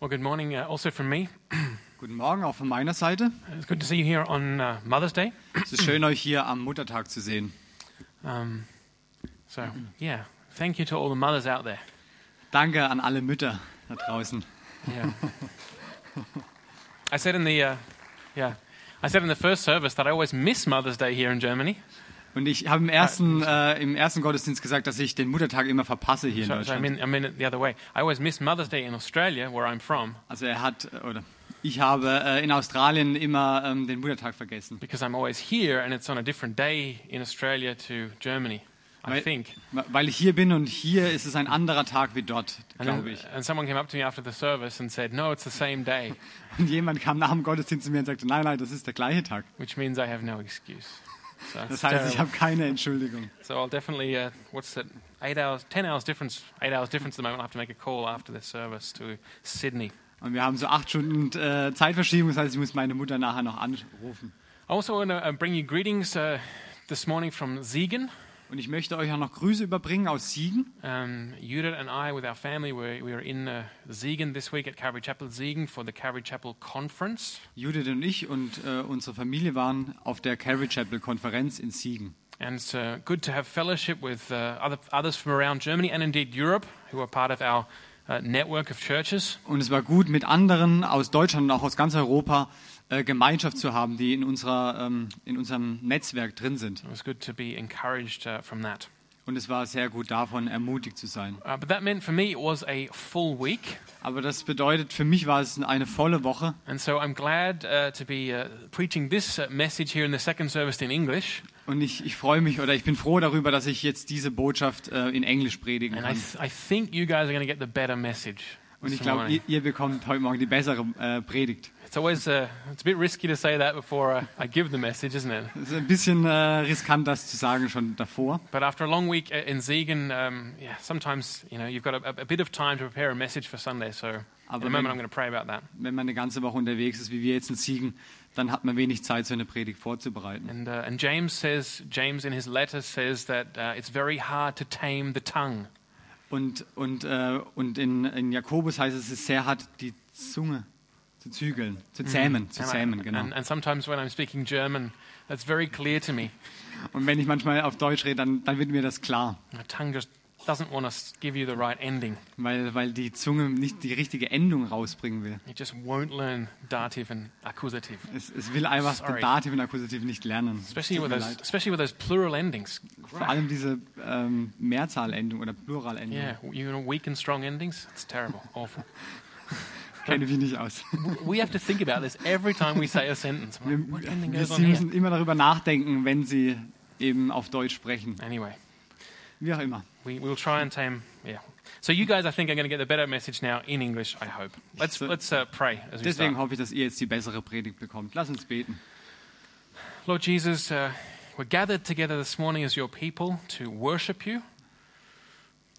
[0.00, 1.28] Well, good morning uh, also from me.
[1.98, 3.32] Guten Morgen auch von meiner Seite.
[3.56, 5.32] It's good to see you here on uh, Mother's Day.
[5.60, 7.52] Es ist schön, euch hier am Muttertag zu sehen.
[8.22, 8.64] Um,
[9.48, 9.64] so,
[9.98, 11.80] yeah, thank you to all the mothers out there.
[12.52, 13.58] Danke an alle Mütter
[13.88, 14.44] da draußen.
[14.86, 15.12] Yeah.
[17.10, 17.76] I said in the, uh,
[18.36, 18.54] yeah,
[19.02, 21.76] I said in the first service that I always miss Mother's Day here in Germany.
[22.38, 25.84] Und ich habe im ersten, äh, im ersten Gottesdienst gesagt, dass ich den Muttertag immer
[25.84, 26.82] verpasse hier in So, so I Deutschland.
[26.82, 27.72] mean, I mean it the other way.
[27.94, 31.22] I always miss Mother's Day in Australia, where I'm from, Also er hat, äh, oder
[31.62, 34.78] ich habe äh, in Australien immer ähm, den Muttertag vergessen.
[34.78, 38.60] because I'm always here, and it's on a different day in Australia to Germany.
[39.06, 39.46] I Weil- think.
[39.72, 43.02] Weil ich hier bin und hier ist es ein anderer Tag wie dort, And, glaube
[43.04, 43.26] then, ich.
[43.34, 45.82] and someone came up to me after the service and said, "No, it's the same
[45.84, 46.14] day,"
[46.58, 48.94] Und jemand kam nach dem Gottesdienst zu mir und sagte, nein, nein, das ist der
[48.94, 49.44] gleiche Tag.
[49.56, 50.86] which means I have no excuse.
[51.52, 52.18] So, Das heißt, ich terrible.
[52.18, 53.30] habe keine Entschuldigung.
[53.42, 54.86] So I'll definitely, uh, what's that,
[55.20, 57.40] eight hours, ten hours difference, eight hours difference at the moment.
[57.40, 59.92] I'll have to make a call after this service to Sydney.
[60.20, 63.42] Und wir haben so acht Stunden äh, Zeitverschiebung, das heißt, ich muss meine Mutter nachher
[63.42, 64.32] noch anrufen.
[64.68, 66.38] I also want to uh, bring you greetings uh,
[66.88, 68.10] this morning from Siegen.
[68.50, 70.72] Und ich möchte euch auch noch Grüße überbringen aus Siegen.
[70.82, 74.66] Um, Judith and I, with our family, we we were in uh, Siegen this week
[74.66, 77.40] at Calvary Chapel Siegen for the Calvary Chapel Conference.
[77.54, 82.14] Judith und ich und äh, unsere Familie waren auf der Calvary Chapel Konferenz in Siegen.
[82.38, 86.02] And it's uh, good to have fellowship with uh, other, others from around Germany and
[86.02, 87.66] indeed Europe who are part of our
[88.08, 89.38] uh, network of churches.
[89.44, 92.48] Und es war gut, mit anderen aus Deutschland und auch aus ganz Europa
[92.90, 96.80] äh, Gemeinschaft zu haben, die in, unserer, ähm, in unserem Netzwerk drin sind.
[96.80, 98.88] It was good to be encouraged uh, from that.
[99.26, 101.34] Und es war sehr gut davon, ermutigt zu sein.
[101.44, 103.78] Uh, but that meant for me it was a full week.
[104.00, 106.54] Aber das bedeutet, für mich war es eine volle Woche.
[106.64, 110.18] And so I'm glad uh, to be uh, preaching this uh, message here in the
[110.18, 111.42] second service in English.
[111.66, 114.88] Und ich, ich freue mich oder ich bin froh darüber, dass ich jetzt diese Botschaft
[114.88, 116.16] äh, in Englisch predigen And I, kann.
[116.16, 118.56] th- I think you guys are going to get the better message.
[118.80, 121.72] Und ich glaube, ihr, ihr bekommt heute Morgen die bessere äh, Predigt.
[121.84, 125.14] It's always uh, it's a bit risky to say that before I give the message,
[125.14, 125.46] isn't it?
[125.56, 128.40] Es ist ein bisschen äh, riskant, das zu sagen schon davor.
[128.52, 131.94] But after a long week uh, in Siegen, um, yeah, sometimes you know you've got
[131.94, 133.90] a, a bit of time to prepare a message for Sunday.
[133.90, 135.62] So in Aber a moment, I'm going to pray about that.
[135.78, 137.94] Wenn man eine ganze Woche unterwegs ist, wie wir jetzt in Siegen,
[138.34, 140.50] dann hat man wenig Zeit, so eine Predigt vorzubereiten.
[140.50, 144.56] And uh, and James says James in his letter says that uh, it's very hard
[144.56, 145.66] to tame the tongue.
[146.30, 150.64] Und, und, äh, und in, in Jakobus heißt es, es ist sehr hart, die Zunge
[151.20, 153.18] zu zügeln, zu zähmen, zu And I- zähmen, genau.
[153.20, 154.92] and, and sometimes when I'm speaking German,
[155.28, 156.30] that's very clear to me.
[156.92, 159.92] Und wenn ich manchmal auf Deutsch rede, dann, dann wird mir das klar, My tongue
[159.94, 160.08] just
[160.46, 162.16] doesn't want to give you the right ending.
[162.36, 165.40] weil, weil die Zunge nicht die richtige Endung rausbringen will.
[165.46, 169.20] It just won't learn dative and accusative, Es, es will einfach Sorry.
[169.20, 170.60] Dativ und Akkusativ nicht lernen.
[170.60, 172.80] especially with those, especially with those plural endings.
[173.06, 176.18] Vor allem diese ähm, Mehrzahlendung oder Pluralendung.
[176.18, 177.86] Yeah, you know, weak and strong endings.
[177.92, 178.84] It's terrible, awful.
[180.06, 180.82] Kenne ich nicht aus.
[181.26, 183.60] We have to think about this every time we say a sentence.
[183.62, 184.66] Wir, wir, here?
[184.66, 186.56] müssen immer darüber nachdenken, wenn Sie
[186.98, 188.16] eben auf Deutsch sprechen.
[188.24, 188.52] Anyway,
[189.40, 189.84] Wie auch immer.
[190.04, 191.02] we will try and tame.
[191.24, 191.38] Yeah.
[191.80, 194.16] So you guys, I think, are going to get the better message now in English.
[194.20, 194.52] I hope.
[194.78, 196.36] Let's let's uh, pray as we Deswegen start.
[196.38, 198.14] hoffe ich, dass ihr jetzt die bessere Predigt bekommt.
[198.14, 198.80] Lass uns beten.
[200.06, 200.90] Lord Jesus, uh,
[201.36, 204.40] we're gathered together this morning as your people to worship you.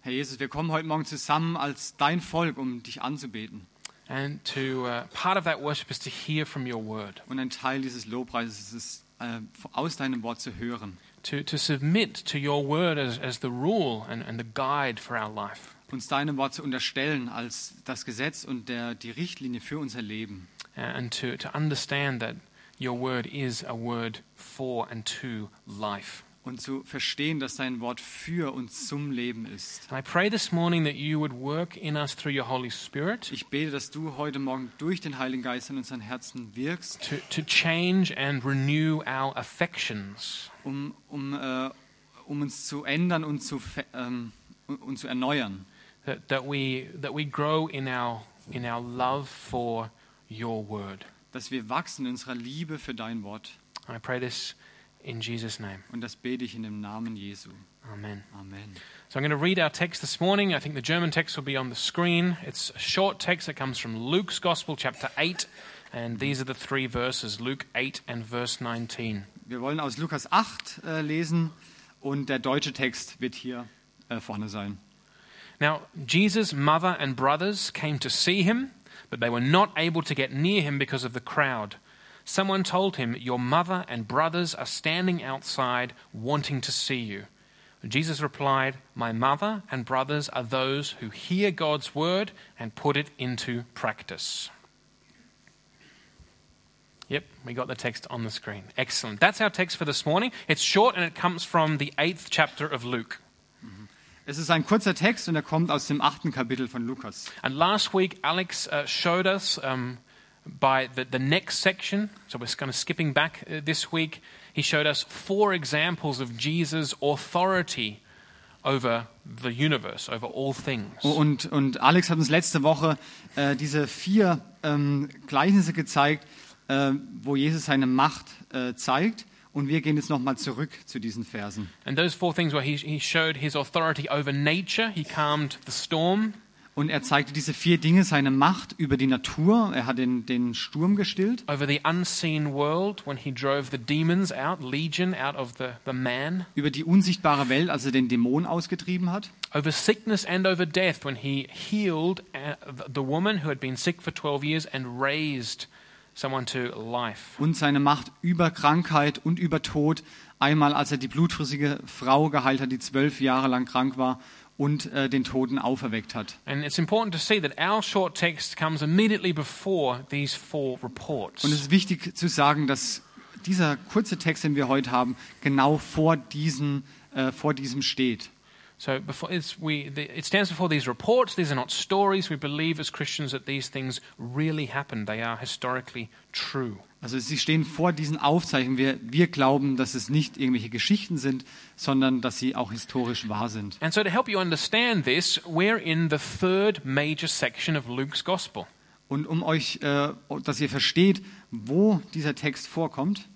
[0.02, 3.66] Herr Jesus, wir kommen heute Morgen zusammen als dein Volk, um dich anzubeten.
[4.08, 7.50] And to uh, part of that worship is to hear from your word, Und ein
[7.50, 9.40] Teil dieses Lobpreises ist es, äh,
[9.72, 10.96] aus deinem Wort zu hören.
[11.24, 15.16] To, to submit to your word as, as the rule and, and the guide for
[15.16, 15.76] our life.
[15.92, 20.48] Uns deinem Wort zu unterstellen als das Gesetz und der, die Richtlinie für unser Leben.
[20.76, 22.36] Uh, and to, to understand that
[22.78, 26.22] your word is a word for and to life.
[26.50, 29.86] Und zu verstehen, dass dein Wort für und zum Leben ist.
[29.88, 33.30] And I pray this morning that you would work in us through your Holy Spirit
[33.30, 37.16] Ich bete, dass du heute Morgen durch den Heiligen Geist in unseren Herzen wirkst, to,
[37.30, 41.70] to change and renew our affections, um, um, äh,
[42.26, 44.32] um uns zu ändern und zu, ver- ähm,
[44.66, 45.66] und zu erneuern.
[46.04, 49.90] that, that, we, that we grow in our, in our love for
[50.28, 51.04] your word.
[51.30, 53.52] Dass wir wachsen in unserer Liebe für dein Wort.
[53.88, 54.56] I pray this
[55.02, 55.82] in Jesus' name.
[55.92, 57.50] Und das bete ich in dem Namen Jesu.
[57.92, 58.22] Amen.
[58.38, 58.76] Amen.
[59.08, 60.54] So I'm going to read our text this morning.
[60.54, 62.36] I think the German text will be on the screen.
[62.46, 65.46] It's a short text that comes from Luke's Gospel, chapter 8.
[65.92, 69.24] And these are the three verses Luke 8 and verse 19.
[69.46, 71.50] Wir wollen aus Lukas 8 äh, lesen
[72.00, 73.66] und der deutsche Text wird hier
[74.08, 74.78] äh, vorne sein.
[75.60, 78.70] Now, Jesus' mother and brothers came to see him,
[79.10, 81.76] but they were not able to get near him because of the crowd.
[82.30, 87.24] Someone told him, Your mother and brothers are standing outside wanting to see you.
[87.84, 93.10] Jesus replied, My mother and brothers are those who hear God's word and put it
[93.18, 94.48] into practice.
[97.08, 98.62] Yep, we got the text on the screen.
[98.78, 99.18] Excellent.
[99.18, 100.30] That's our text for this morning.
[100.46, 103.18] It's short and it comes from the eighth chapter of Luke.
[104.28, 107.28] Es ist ein kurzer Text und er kommt aus dem achten Kapitel von Lukas.
[107.42, 109.98] And last week, Alex uh, showed us um,
[110.58, 114.62] by the, the next section, so we're kind of skipping back uh, this week, he
[114.62, 118.00] showed us four examples of Jesus' authority
[118.64, 121.02] over the universe, over all things.
[121.02, 122.98] Und, und Alex hat uns letzte Woche
[123.36, 126.26] äh, diese vier ähm, Gleichnisse gezeigt,
[126.68, 126.92] äh,
[127.22, 129.26] wo Jesus seine Macht äh, zeigt.
[129.52, 131.68] Und wir gehen jetzt nochmal zurück zu diesen Versen.
[131.84, 135.72] And those four things where he, he showed his authority over nature, he calmed the
[135.72, 136.34] storm.
[136.80, 139.70] Und er zeigte diese vier Dinge, seine Macht über die Natur.
[139.74, 141.44] Er hat den, den Sturm gestillt.
[141.46, 145.92] over the unseen world when he drove the demons out, legion out of the, the
[145.92, 149.28] man, Über die unsichtbare Welt, als er den Dämon ausgetrieben hat.
[149.52, 152.54] over sickness and over death when he healed uh,
[152.86, 155.68] the woman who had been sick for 12 years and raised
[156.14, 157.36] someone to life.
[157.42, 160.02] Und seine Macht über Krankheit und über Tod.
[160.38, 164.18] Einmal, als er die blutflüssige Frau geheilt hat, die zwölf Jahre lang krank war
[164.60, 166.36] und äh, den Toten auferweckt hat.
[171.44, 173.00] Und es ist wichtig zu sagen, dass
[173.46, 176.84] dieser kurze Text, den wir heute haben, genau vor, diesen,
[177.14, 178.28] äh, vor diesem steht.
[178.80, 181.34] So before it's, we, the, it stands before these reports.
[181.34, 182.30] These are not stories.
[182.30, 185.06] We believe as Christians that these things really happened.
[185.06, 186.78] They are historically true.
[187.02, 188.78] Also sie stehen vor diesen Aufzeichnungen.
[188.78, 191.44] Wir, wir glauben, dass es nicht irgendwelche Geschichten sind,
[191.76, 193.76] sondern dass sie auch historisch wahr sind.
[193.82, 198.24] And so, to help you understand this, we're in the third major section of Luke's
[198.24, 198.66] Gospel.
[199.08, 203.28] Und um euch, äh, dass ihr versteht, wo dieser Text vorkommt,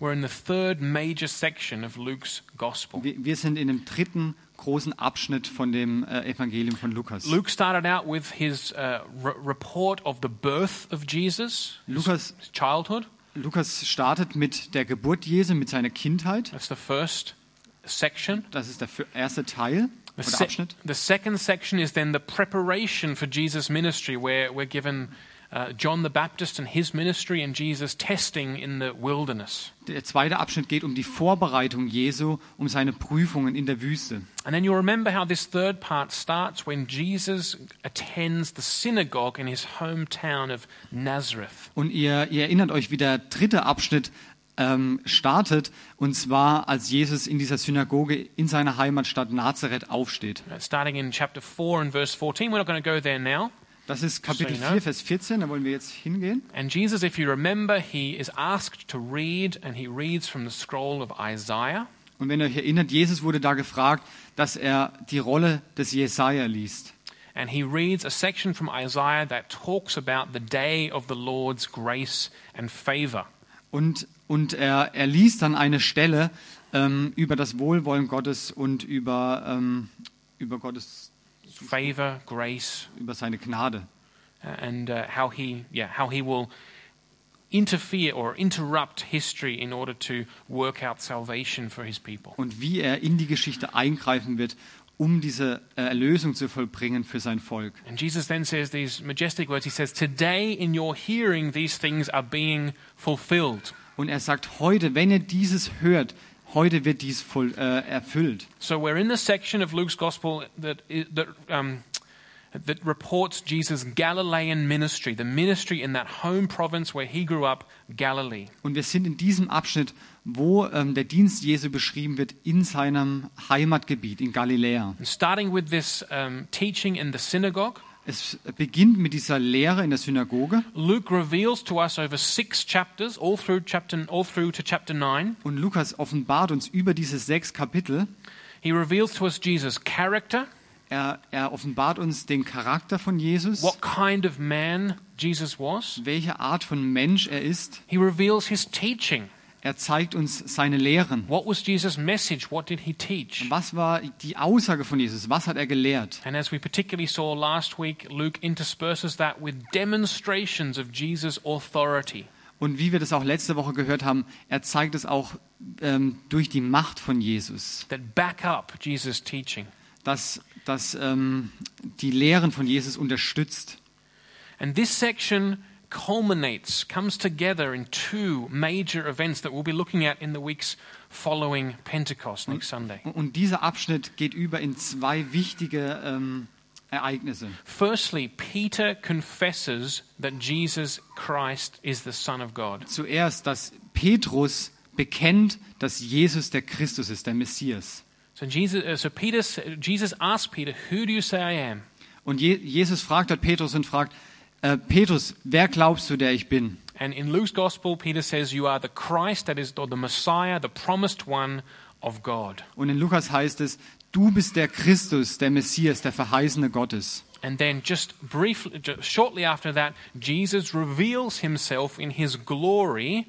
[0.00, 3.04] We're in the third major section of Luke's Gospel.
[3.04, 7.26] wir, wir sind in dem dritten großen Abschnitt von dem äh, Evangelium von Lukas.
[7.26, 12.50] Luke started out with his uh, re- report of the birth of Jesus, Lukas- his
[12.52, 13.06] childhood.
[13.34, 16.50] Lukas startet mit der Geburt Jesu, mit seiner Kindheit.
[16.50, 17.34] That's the first
[17.84, 18.44] section.
[18.50, 20.76] Das ist der erste Teil The, se- Abschnitt.
[20.86, 25.08] the second section is then the preparation for Jesus' ministry, where we're given
[25.52, 29.72] uh, John the Baptist and his ministry and Jesus testing in the wilderness.
[29.86, 34.22] Der zweite Abschnitt geht um die Vorbereitung Jesu, um seine Prüfungen in der Wüste.
[34.44, 39.46] And then you'll remember how this third part starts when Jesus attends the synagogue in
[39.46, 41.70] his hometown of Nazareth.
[41.74, 44.10] Und ihr, ihr erinnert euch, wie der dritte Abschnitt
[44.56, 50.42] ähm, startet, und zwar als Jesus in dieser Synagoge in seiner Heimatstadt Nazareth aufsteht.
[50.60, 52.50] Starting in chapter 4 and verse 14.
[52.50, 53.50] We're not going to go there now.
[53.86, 54.72] Das ist Kapitel Schön, ne?
[54.72, 56.42] 4, Vers 14, da wollen wir jetzt hingehen.
[56.54, 60.54] And Jesus, if you remember, he is asked to read, and he reads from the
[60.54, 61.86] scroll of Isaiah.
[62.18, 64.06] Und wenn ihr euch erinnert, Jesus wurde da gefragt,
[64.36, 66.94] dass er die Rolle des Jesaja liest.
[67.34, 71.70] And he reads a section from Isaiah that talks about the day of the Lord's
[71.70, 73.26] grace and favor.
[73.70, 76.30] Und, und er, er liest dann eine Stelle
[76.72, 79.88] ähm, über das Wohlwollen Gottes und über, ähm,
[80.38, 81.11] über Gottes,
[81.62, 83.86] Favor, grace, über seine Gnade.
[84.44, 86.50] uh, and uh, how he, yeah, how he will
[87.50, 92.32] interfere or interrupt history in order to work out salvation for his people.
[92.36, 94.56] Und wie er in die Geschichte eingreifen wird,
[94.98, 97.74] um diese äh, Erlösung zu vollbringen für sein Volk.
[97.88, 99.64] And Jesus then says these majestic words.
[99.64, 104.94] He says, "Today, in your hearing, these things are being fulfilled." Und er sagt, heute,
[104.94, 106.14] wenn ihr dieses hört,
[106.54, 108.46] heute wird dies voll, äh, erfüllt.
[108.58, 110.82] So we're in the section of Luke's gospel that
[111.14, 111.82] that um,
[112.52, 117.64] that reports Jesus' Galilean ministry, the ministry in that home province where he grew up,
[117.96, 118.46] Galilee.
[118.62, 119.94] Und wir sind in diesem Abschnitt,
[120.24, 124.94] wo ähm, der Dienst Jesu beschrieben wird in seinem Heimatgebiet in Galiläa.
[124.98, 129.90] And starting with this um, teaching in the synagogue, Es beginnt mit dieser Lehre in
[129.90, 134.62] der Synagoge Luke reveals to us over six chapters, all through chapter all through to
[134.62, 135.36] chapter nine.
[135.44, 138.08] und Lukas offenbart uns über diese sechs Kapitel.
[138.60, 140.46] He reveals to us Jesus' character,
[140.88, 146.00] Er, er offenbart uns den Charakter von Jesus, what kind of man Jesus was.
[146.04, 147.80] welche Art von Mensch er ist.
[147.86, 149.28] He reveals his teaching.
[149.64, 151.28] Er zeigt uns seine Lehren.
[151.28, 152.50] What was Jesus' message?
[152.50, 153.48] What did he teach?
[153.48, 155.30] Was war die Aussage von Jesus?
[155.30, 156.20] Was hat er gelehrt?
[156.24, 162.24] And as we particularly saw last week, Luke intersperses that with demonstrations of Jesus' authority.
[162.58, 165.34] Und wie wir das auch letzte Woche gehört haben, er zeigt es auch
[165.80, 169.66] ähm, durch die Macht von Jesus, that back up Jesus' teaching.
[170.02, 171.52] dass, dass ähm,
[172.00, 173.78] die Lehren von Jesus unterstützt.
[174.58, 175.62] And this section
[175.92, 180.76] culminates, comes together in two major events that we'll be looking at in the weeks
[181.08, 183.00] following Pentecost next Sunday.
[183.14, 186.48] Und dieser Abschnitt geht über in zwei wichtige ähm,
[186.90, 187.48] Ereignisse.
[187.64, 192.88] Firstly, Peter confesses that Jesus Christ is the Son of God.
[192.88, 198.04] Zuerst, dass Petrus bekennt, dass Jesus der Christus ist, der Messias.
[198.34, 199.40] So Jesus, uh, so Peter,
[199.78, 201.82] Jesus asked Peter, "Who do you say I am?"
[202.24, 204.14] Und Je Jesus fragt dort Petrus und fragt,
[204.62, 206.78] äh, Petrus, wer glaubst du, der ich bin?
[206.98, 210.60] And in Luke's Gospel, Peter says, "You are the Christ, that is, or the Messiah,
[210.60, 211.62] the promised one
[212.00, 213.78] of God." Und in Lukas heißt es,
[214.12, 217.24] du bist der Christus, der Messias, der Verheißene Gottes.
[217.42, 223.26] And then, just briefly, just shortly after that, Jesus reveals himself in his glory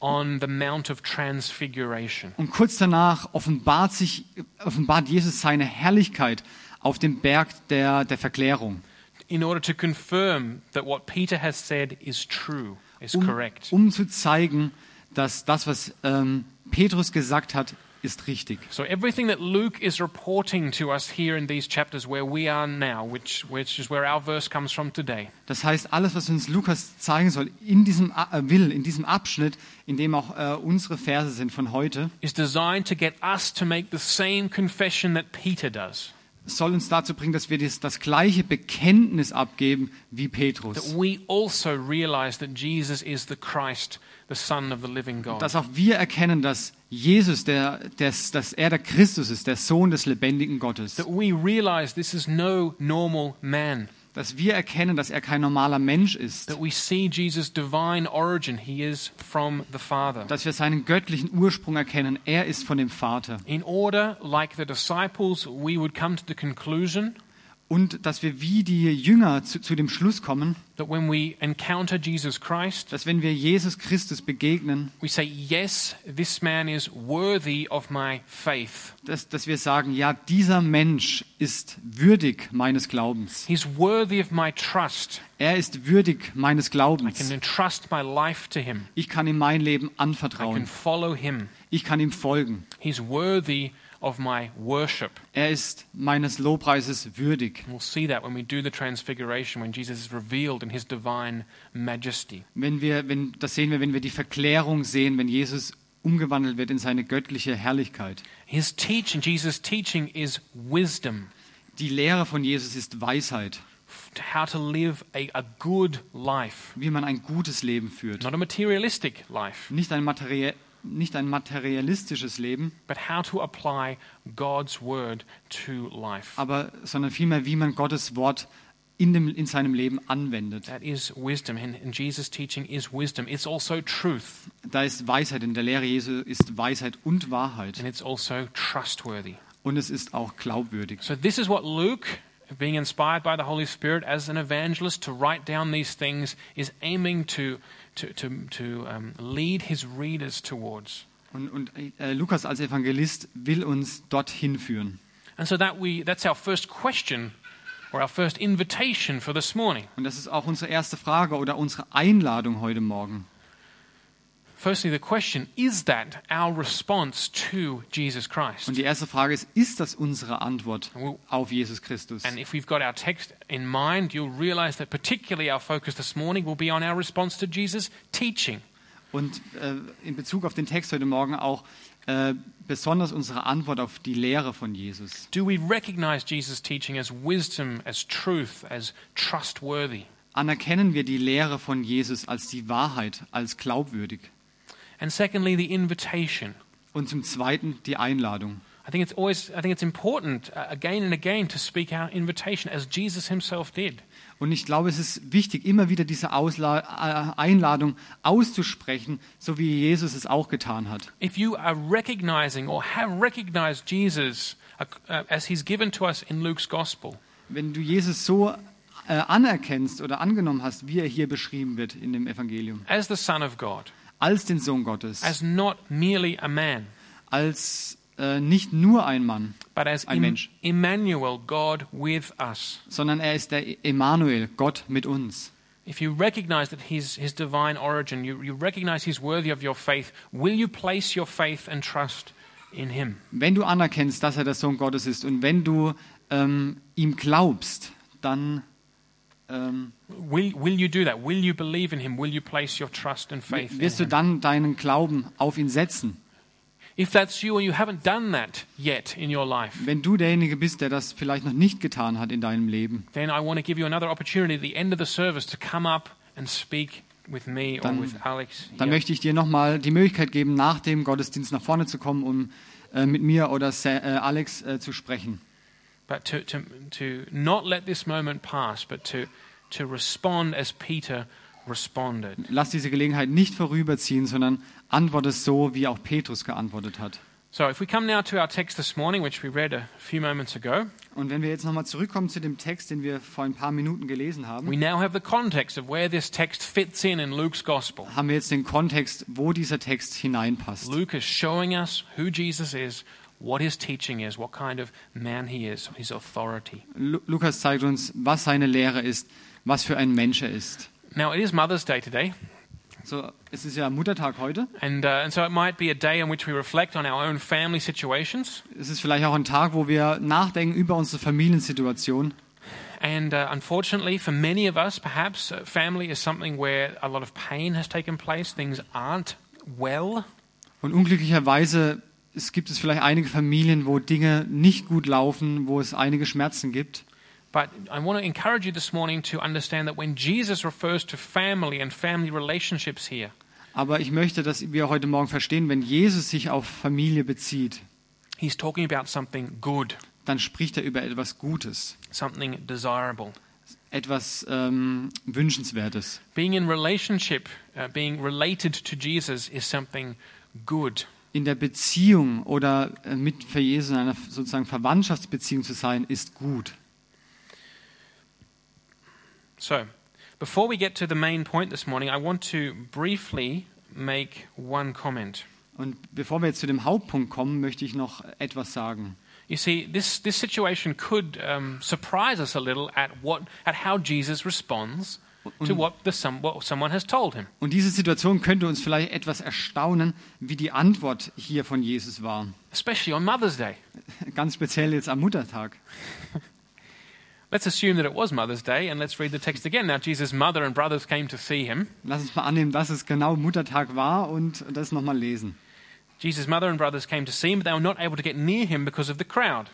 [0.00, 2.32] on the Mount of Transfiguration.
[2.36, 4.24] Und kurz danach offenbart, sich,
[4.64, 6.44] offenbart Jesus seine Herrlichkeit
[6.78, 8.80] auf dem Berg der, der Verklärung,
[9.28, 13.68] in order to confirm that what Peter has said is true, is um, correct.
[13.72, 14.72] um zu zeigen,
[15.14, 18.60] dass das, was ähm, Petrus gesagt hat, ist richtig.
[18.70, 22.66] So everything that Luke is reporting to us here in these chapters where we are
[22.66, 26.48] now, which, which is where our verse comes from today, Das heißt, alles, was uns
[26.48, 30.96] Lukas zeigen soll, in diesem äh, will, in diesem Abschnitt, in dem auch äh, unsere
[30.96, 35.32] Verse sind von heute, is designed to get us to make the same confession that
[35.32, 36.12] Peter does.
[36.48, 40.76] Soll uns dazu bringen, dass wir das, das gleiche Bekenntnis abgeben wie Petrus.
[40.76, 45.40] That we also realize that Jesus is the Christ, the Son of the living God.
[45.42, 49.90] Dass auch wir erkennen, dass Jesus, der, der, dass er der Christus ist, der Sohn
[49.90, 50.96] des lebendigen Gottes.
[50.96, 53.88] That we realize this is no normal man.
[54.18, 56.48] Dass wir erkennen, dass er kein normaler Mensch ist.
[56.48, 58.58] That we see Jesus' divine origin.
[58.58, 60.24] He is from the Father.
[60.24, 62.18] Dass wir seinen göttlichen Ursprung erkennen.
[62.24, 63.36] Er ist von dem Vater.
[63.44, 67.14] In order, like the disciples, we would come to the conclusion
[67.68, 71.96] Und dass wir wie die Jünger zu, zu dem Schluss kommen, that when we encounter
[71.96, 77.68] Jesus Christ, dass wenn wir Jesus Christus begegnen, we say, Yes, this man is worthy
[77.68, 78.94] of my faith.
[79.04, 83.44] dass, dass wir sagen, ja, dieser Mensch ist würdig meines Glaubens.
[83.46, 85.20] He's worthy of my trust.
[85.36, 87.18] Er ist würdig meines I Glaubens.
[87.18, 88.86] can entrust my life to him.
[88.94, 90.68] Ich kann ihm mein Leben I can anvertrauen.
[91.70, 92.66] Ich kann ihm folgen.
[92.78, 95.10] He's worthy of my worship.
[95.32, 97.64] Er ist meines Lobpreises würdig.
[97.68, 101.44] We'll see that when we do the transfiguration, when Jesus is revealed in his divine
[101.72, 102.44] majesty.
[102.54, 106.70] Wenn wir, wenn, das sehen wir, wenn wir die Verklärung sehen, wenn Jesus umgewandelt wird
[106.70, 108.22] in seine göttliche Herrlichkeit.
[108.46, 111.28] His teaching, Jesus' teaching is wisdom,
[111.78, 113.60] Die Lehre von Jesus ist Weisheit,
[114.34, 118.22] how to live a, a good life, wie man ein gutes Leben führt.
[118.22, 120.54] not a materialistic life, Nicht ein, materie
[120.96, 123.96] nicht ein materialistisches Leben, but how to apply
[124.36, 126.32] God's word to life.
[126.40, 128.48] aber, sondern vielmehr, wie man Gottes Wort
[128.96, 130.66] in, dem, in seinem Leben anwendet.
[130.66, 133.28] That is wisdom, and, and Jesus' teaching is wisdom.
[133.28, 134.24] It's also truth,
[134.68, 137.78] Da ist Weisheit, in der Lehre Jesu ist Weisheit und Wahrheit.
[137.78, 139.34] and it's also trustworthy.
[139.62, 141.02] Und es ist auch glaubwürdig.
[141.02, 142.06] So, this is what Luke,
[142.58, 146.72] being inspired by the Holy Spirit as an evangelist to write down these things, is
[146.80, 147.58] aiming to,
[148.00, 151.06] to, to, to um, lead his readers towards.
[151.32, 154.98] Und, und äh, Lukas als Evangelist will uns dorthin führen.
[155.36, 157.32] And so that we, that's our first question
[157.92, 159.84] or our first invitation for this morning.
[159.96, 163.26] Und das ist auch unsere erste Frage oder unsere Einladung heute Morgen.
[164.58, 168.66] Firstly, the question is that our response to Jesus Christ?
[168.66, 170.90] Und die erste Frage ist, ist das unsere Antwort
[171.28, 172.24] auf Jesus Christus?
[172.24, 176.16] And if we've got our text in mind, you'll realize that particularly our focus this
[176.16, 178.60] morning will be on our response to Jesus' teaching.
[179.12, 181.62] Und äh, in Bezug auf den Text heute Morgen auch
[182.06, 182.34] äh,
[182.66, 185.28] besonders unsere Antwort auf die Lehre von Jesus.
[185.30, 190.02] Do we recognize Jesus' teaching as wisdom, as truth, as trustworthy?
[190.32, 194.20] Anerkennen wir die Lehre von Jesus als die Wahrheit, als glaubwürdig?
[194.98, 196.54] And secondly, the invitation.
[196.92, 198.60] Und zum Zweiten die Einladung.
[198.88, 202.08] I think it's always, I think it's important uh, again and again to speak our
[202.10, 204.02] invitation as Jesus himself did.
[204.38, 209.80] Und ich glaube, es ist wichtig, immer wieder diese Ausla äh, Einladung auszusprechen, so wie
[209.80, 211.12] Jesus es auch getan hat.
[211.22, 216.22] If you are recognizing or have recognized Jesus uh, uh, as he's given to us
[216.22, 217.18] in Luke's gospel,
[217.50, 218.54] Wenn du Jesus so
[219.06, 223.16] äh, anerkennst oder angenommen hast, wie er hier beschrieben wird in dem Evangelium, as the
[223.16, 226.86] Son of God, als den Sohn Gottes, as not merely a man,
[227.30, 230.50] als äh, nicht nur ein Mann, but as Ein Mensch.
[230.62, 232.80] Emmanuel, God with us.
[232.88, 235.52] sondern er ist der Emmanuel, Gott mit uns.
[235.86, 239.74] If you recognize that his, his divine origin, you, you recognize he's worthy of your
[239.74, 242.34] faith, will you place your faith and trust
[242.72, 243.16] in him?
[243.30, 245.94] Wenn du anerkennst, dass er der Sohn Gottes ist und wenn du
[246.28, 248.62] ähm, ihm glaubst, dann
[249.48, 251.24] ähm, will, will you do that?
[251.24, 252.18] Will you believe in him?
[252.18, 255.68] Will you place your trust and faith in wirst du dann deinen Glauben auf ihn
[255.68, 256.16] setzen.
[256.98, 260.56] If that's you and you haven't done that yet in your life, Wenn du derjenige
[260.56, 263.62] bist, der das vielleicht noch nicht getan hat in deinem Leben, then I want to
[263.62, 267.04] give you another opportunity at the end of the service to come up and speak
[267.28, 268.68] with me or Dann- with Alex.
[268.76, 268.96] dann here.
[268.96, 272.50] möchte ich dir nochmal die Möglichkeit geben, nach dem Gottesdienst nach vorne zu kommen, um
[272.92, 275.40] äh, mit mir oder Sa äh, Alex äh, zu sprechen.
[276.08, 276.60] But to, to,
[276.98, 279.26] to not let this moment pass, but to,
[279.70, 281.26] to respond as Peter
[281.68, 282.38] responded.
[282.48, 287.20] Lass diese Gelegenheit nicht vorüberziehen, sondern antworte so, wie auch Petrus geantwortet hat.
[287.50, 290.20] So if we come now to our text this morning, which we read a few
[290.20, 293.54] moments ago, Und wenn wir jetzt nochmal zurückkommen zu dem Text, den wir vor ein
[293.54, 297.18] paar Minuten gelesen haben, we now have the context of where this text fits in
[297.18, 298.06] in Luke's gospel.
[298.14, 300.92] haben wir jetzt den Kontext, wo dieser Text hineinpasst.
[300.92, 303.04] Luke is showing us who Jesus is,
[303.40, 306.82] what his teaching is, what kind of man he is, his authority.
[306.94, 309.28] Lu Lukas zeigt uns, was seine Lehre ist,
[309.64, 310.88] was für ein Mensch er ist.
[311.14, 312.34] Now, it is Mother's Day today,
[313.04, 314.66] So, es ist ja Muttertag heute.
[314.80, 317.24] and, uh, and so it might be a day in which we reflect on our
[317.24, 318.62] own family situations.
[318.78, 322.34] Es ist vielleicht auch ein Tag, wo wir nachdenken über unsere Familiensituation.
[323.00, 327.22] And uh, unfortunately, for many of us, perhaps uh, family is something where a lot
[327.22, 329.36] of pain has taken place, things aren't
[329.78, 330.24] well.
[330.82, 332.02] Und unglücklicherweise
[332.34, 336.72] es gibt es vielleicht einige Familien, wo Dinge nicht gut laufen, wo es einige Schmerzen
[336.72, 337.04] gibt.
[337.50, 341.16] But I want to encourage you this morning to understand that when Jesus refers to
[341.16, 343.30] family and family relationships here,
[343.72, 347.80] Aber ich möchte, dass wir heute Morgen verstehen, wenn Jesus sich auf Familie bezieht,
[348.36, 353.32] he's talking about something good, dann spricht er über etwas Gutes, something desirable.
[353.90, 356.20] etwas ähm, Wünschenswertes.
[356.34, 360.16] Being in relationship, uh, being related to Jesus is something
[360.66, 361.06] good.
[361.32, 366.34] In der Beziehung oder äh, mit für Jesus in einer sozusagen Verwandtschaftsbeziehung zu sein, ist
[366.34, 366.74] gut.
[369.58, 369.86] So,
[370.38, 374.92] before we get to the main point this morning, I want to briefly make one
[374.92, 375.44] comment.
[375.76, 379.16] Und bevor wir jetzt zu dem Hauptpunkt kommen, möchte ich noch etwas sagen.
[379.46, 383.98] You see, this, this situation could um, surprise us a little at, what, at how
[383.98, 385.20] Jesus responds
[385.66, 387.46] to what, the, some, what someone has told him.
[387.60, 392.46] Und diese Situation könnte uns vielleicht etwas erstaunen, wie die Antwort hier von Jesus war.
[392.72, 393.74] especially on Mother's Day.
[394.34, 395.76] Ganz speziell jetzt am Muttertag.
[397.50, 399.86] Let's assume that it was Mother's Day and let's read the text again.
[399.86, 401.86] Now, Jesus' mother and brothers came to see him.
[402.04, 405.56] Lass uns mal annehmen, dass es genau Muttertag war und das nochmal lesen.
[406.18, 408.36] Jesus' mother and brothers came to see him, but they were not able to get
[408.36, 409.70] near him because of the crowd.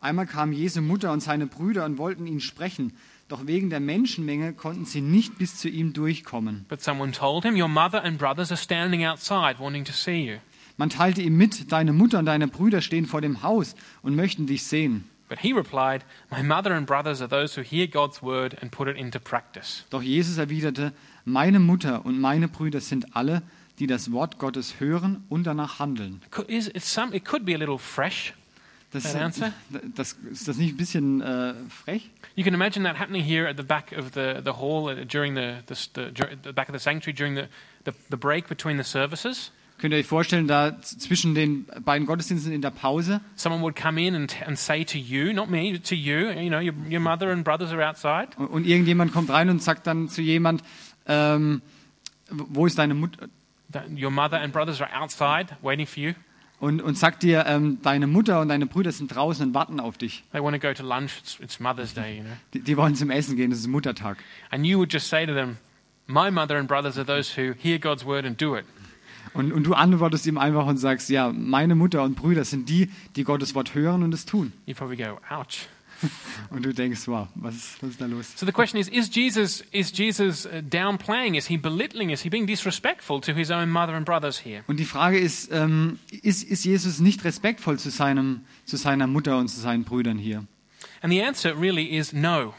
[0.00, 2.94] Einmal kamen Jesu Mutter und seine Brüder und wollten ihn sprechen,
[3.30, 6.66] doch wegen der Menschenmenge konnten sie nicht bis zu ihm durchkommen.
[6.68, 10.38] But someone told him, Your mother and brothers are standing outside wanting to see you.
[10.76, 14.46] Man teilte ihm mit, deine Mutter und deine Brüder stehen vor dem Haus und möchten
[14.46, 15.04] dich sehen.
[15.28, 18.88] But he replied, My mother and brothers are those who hear God's word and put
[18.88, 19.84] it into practice.
[19.90, 20.92] Doch Jesus erwiderte,
[21.24, 23.42] meine Mutter und meine Brüder sind alle,
[23.78, 26.20] die das Wort Gottes hören und danach handeln.
[26.48, 28.34] It could be a little fresh.
[28.92, 29.52] Das, That answer?
[29.94, 32.10] das, ist das nicht ein bisschen äh, frech?
[32.34, 35.36] You can imagine that happening here at the back of the, the hall uh, during
[35.36, 37.48] the, the, the, the back of the sanctuary during the,
[37.84, 39.52] the, the break between the services.
[39.78, 43.98] Könnt ihr euch vorstellen, da zwischen den beiden Gottesdiensten in der Pause, Someone would come
[43.98, 47.30] in and, and say to you, not me, to you, you know, your, your mother
[47.30, 48.36] and brothers are outside.
[48.36, 50.62] und, und irgendjemand kommt rein und sagt dann zu jemand,
[51.06, 51.62] ähm,
[52.28, 53.28] wo ist deine Mutter?
[53.96, 56.14] Your mother and brothers are outside waiting for you.
[56.60, 59.96] Und, und sagt dir, ähm, deine Mutter und deine Brüder sind draußen und warten auf
[59.96, 60.24] dich.
[60.30, 61.18] They want to go to lunch.
[61.18, 62.32] It's, it's Mother's Day, you know.
[62.52, 64.18] Die, die wollen zum Essen gehen, es ist Muttertag.
[64.50, 65.56] And you would just say to them,
[66.06, 68.64] My mother and brothers are those who hear God's word and do it.
[69.32, 72.90] Und, und du antwortest ihm einfach und sagst, ja, meine Mutter und Brüder sind die,
[73.16, 74.52] die Gottes Wort hören und es tun.
[74.66, 75.68] You probably go, Ouch.
[76.50, 78.26] Und du denkst, wow, was, ist- was ist da los?
[78.36, 81.34] So the question is Is Jesus, is Jesus uh, downplaying?
[81.34, 82.10] Is he belittling?
[82.10, 84.62] Is he being disrespectful to his own mother and brothers here?
[84.66, 89.38] Und die Frage ist, ähm, ist, ist Jesus nicht respektvoll zu, seinem, zu seiner Mutter
[89.38, 90.44] und zu seinen Brüdern hier?
[91.02, 92.54] And the answer really is no.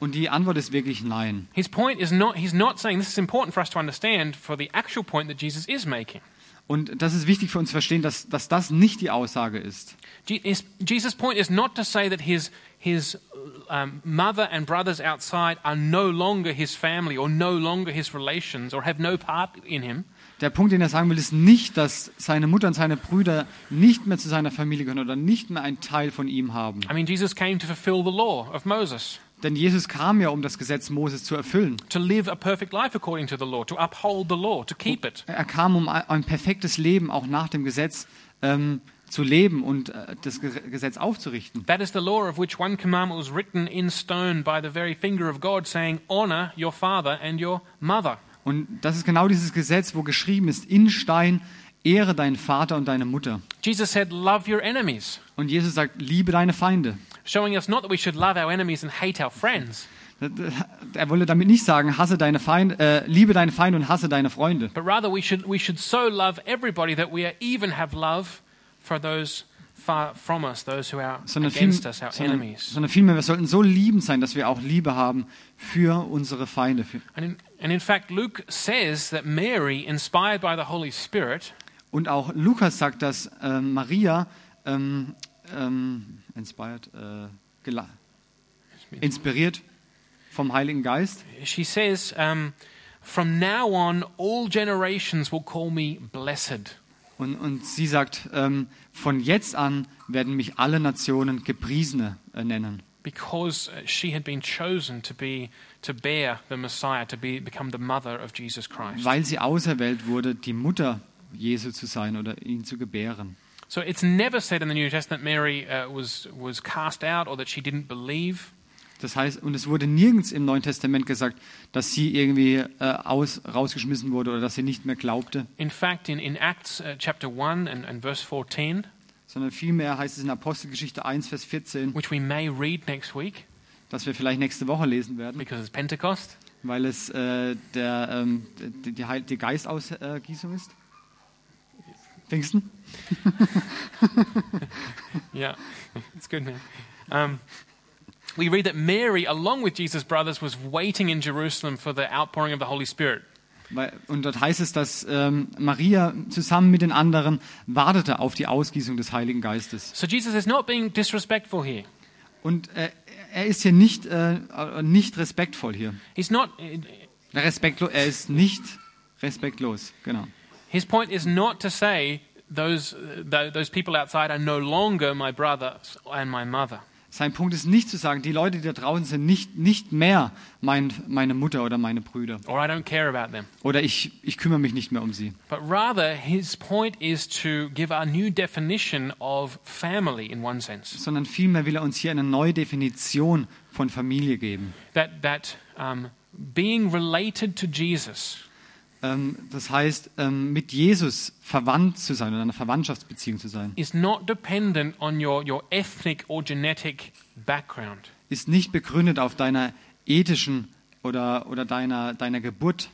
[0.00, 1.48] Und die Antwort ist wirklich nein.
[1.52, 4.56] His point is not, he's not saying, this is important for us to understand for
[4.58, 6.20] the actual point that Jesus is making.
[6.66, 9.96] Und das ist wichtig für uns zu verstehen, dass, dass das nicht die Aussage ist.
[10.26, 12.50] Je- is- Jesus' point is not to say that his,
[12.84, 13.18] his
[13.70, 18.74] um, mother and brothers outside are no longer his family or no longer his relations
[18.74, 20.04] or have no part in him.
[20.42, 24.06] Der Punkt, den er sagen will, ist nicht, dass seine Mutter und seine Brüder nicht
[24.06, 26.80] mehr zu seiner Familie gehören oder nicht mehr ein Teil von ihm haben.
[26.90, 29.18] I mean, Jesus came to fulfill the law of Moses.
[29.42, 31.78] Denn Jesus kam ja, um das Gesetz Moses zu erfüllen.
[31.88, 35.06] to live a perfect life according to the law, to uphold the law, to keep
[35.06, 35.24] it.
[35.26, 38.06] Er kam, um ein ein perfektes Leben auch nach dem Gesetz
[38.42, 38.82] ähm,
[39.14, 41.64] zu leben und äh, das Ge Gesetz aufzurichten.
[41.66, 44.94] That is the law of which one commandment was written in stone by the very
[44.94, 48.18] finger of God, saying, Honor your father and your mother.
[48.44, 51.40] Und das ist genau dieses Gesetz, wo geschrieben ist, in Stein,
[51.82, 53.40] ehre deinen Vater und deine Mutter.
[53.62, 56.98] Jesus said, Love your enemies, Und Jesus sagt, liebe deine Feinde.
[57.24, 59.88] showing us not that we should love our enemies and hate our friends,
[60.94, 64.30] Er wolle damit nicht sagen, hasse deine Feinde, äh, liebe deine Feinde und hasse deine
[64.30, 68.40] Freunde, but rather we should, we should so love everybody that we even have love
[68.84, 69.44] for those
[69.74, 72.72] far from us, those who are sondern, viel, against us, our sondern, enemies.
[72.72, 76.84] sondern vielmehr, wir sollten so liebend sein, dass wir auch Liebe haben für unsere Feinde.
[76.84, 81.54] Für, And in, and in fact, Luke says that Mary, inspired by the Holy Spirit,
[81.90, 84.26] und auch Lukas sagt, dass äh, Maria
[84.66, 85.14] ähm,
[85.56, 87.28] ähm, inspired, äh,
[89.00, 89.62] inspiriert
[90.30, 92.52] vom Heiligen Geist, she says, um,
[93.00, 96.78] From now on, all generations will call me blessed.
[97.18, 102.82] Und, und sie sagt, ähm, von jetzt an werden mich alle Nationen Gepriesene äh, nennen,
[103.04, 105.50] because uh, she had been chosen to be
[105.82, 109.04] to bear the Messiah, to be become the mother of Jesus Christ.
[109.04, 111.00] weil sie auserwählt wurde, die Mutter
[111.32, 113.36] Jesu zu sein oder ihn zu gebären.
[113.68, 117.36] So it's never said in the New Testament Mary uh, was was cast out or
[117.36, 118.52] that she didn't believe.
[119.04, 121.38] Das heißt, und es wurde nirgends im Neuen Testament gesagt,
[121.72, 126.08] dass sie irgendwie äh, aus, rausgeschmissen wurde oder dass sie nicht mehr glaubte, In fact,
[126.08, 128.86] in, in Acts uh, chapter 1 and, and verse 14,
[129.26, 133.44] sondern vielmehr heißt es in Apostelgeschichte 1, Vers 14, which we may read next week
[133.90, 138.46] dass wir vielleicht nächste Woche lesen werden, because it's Pentecost, weil es äh, der, ähm,
[138.86, 140.70] die, die, Heil- die Geistausgießung ist.
[142.30, 142.70] Pfingsten?
[145.34, 145.56] Yeah,
[146.16, 146.58] it's good, man.
[147.10, 147.38] Um,
[148.36, 152.52] we read that Mary, along with Jesus' brothers, was waiting in Jerusalem for the outpouring
[152.52, 153.22] of the Holy Spirit.
[154.08, 158.96] Und dort heißt es, dass ähm, Maria zusammen mit den anderen wartete auf die Ausgießung
[158.96, 159.90] des Heiligen Geistes.
[159.94, 161.84] So Jesus is not being disrespectful here.
[162.42, 162.90] Und äh,
[163.32, 164.38] er ist hier nicht, äh,
[164.82, 165.94] nicht respektvoll hier.
[166.14, 166.50] He's not.
[167.32, 168.62] Respektlo er ist nicht
[169.22, 170.26] respektlos, genau.
[170.68, 172.20] His point is not to say
[172.54, 172.94] those
[173.30, 176.80] th- those people outside are no longer my brothers and my mother.
[177.14, 180.32] Sein Punkt ist nicht zu sagen, die Leute, die da draußen sind, nicht, nicht mehr
[180.60, 182.40] mein, meine Mutter oder meine Brüder.
[182.48, 183.44] or I don't care about them.
[183.62, 185.32] Oder ich, ich kümmere mich nicht mehr um sie.
[185.48, 190.98] But rather, his point is to give a new definition of family in one sense.
[190.98, 194.74] Sondern vielmehr will er uns hier eine neue Definition von Familie geben.
[194.94, 198.38] That, that um, being related to Jesus
[199.50, 204.28] das heißt, ähm, mit Jesus verwandt zu sein oder eine Verwandtschaftsbeziehung zu sein, is not
[204.28, 207.12] dependent on your, your ethnic or genetic
[207.44, 208.10] background.
[208.30, 209.74] ist nicht begründet auf deiner
[210.06, 210.68] ethischen
[211.02, 212.88] oder, oder deiner, deiner Geburt,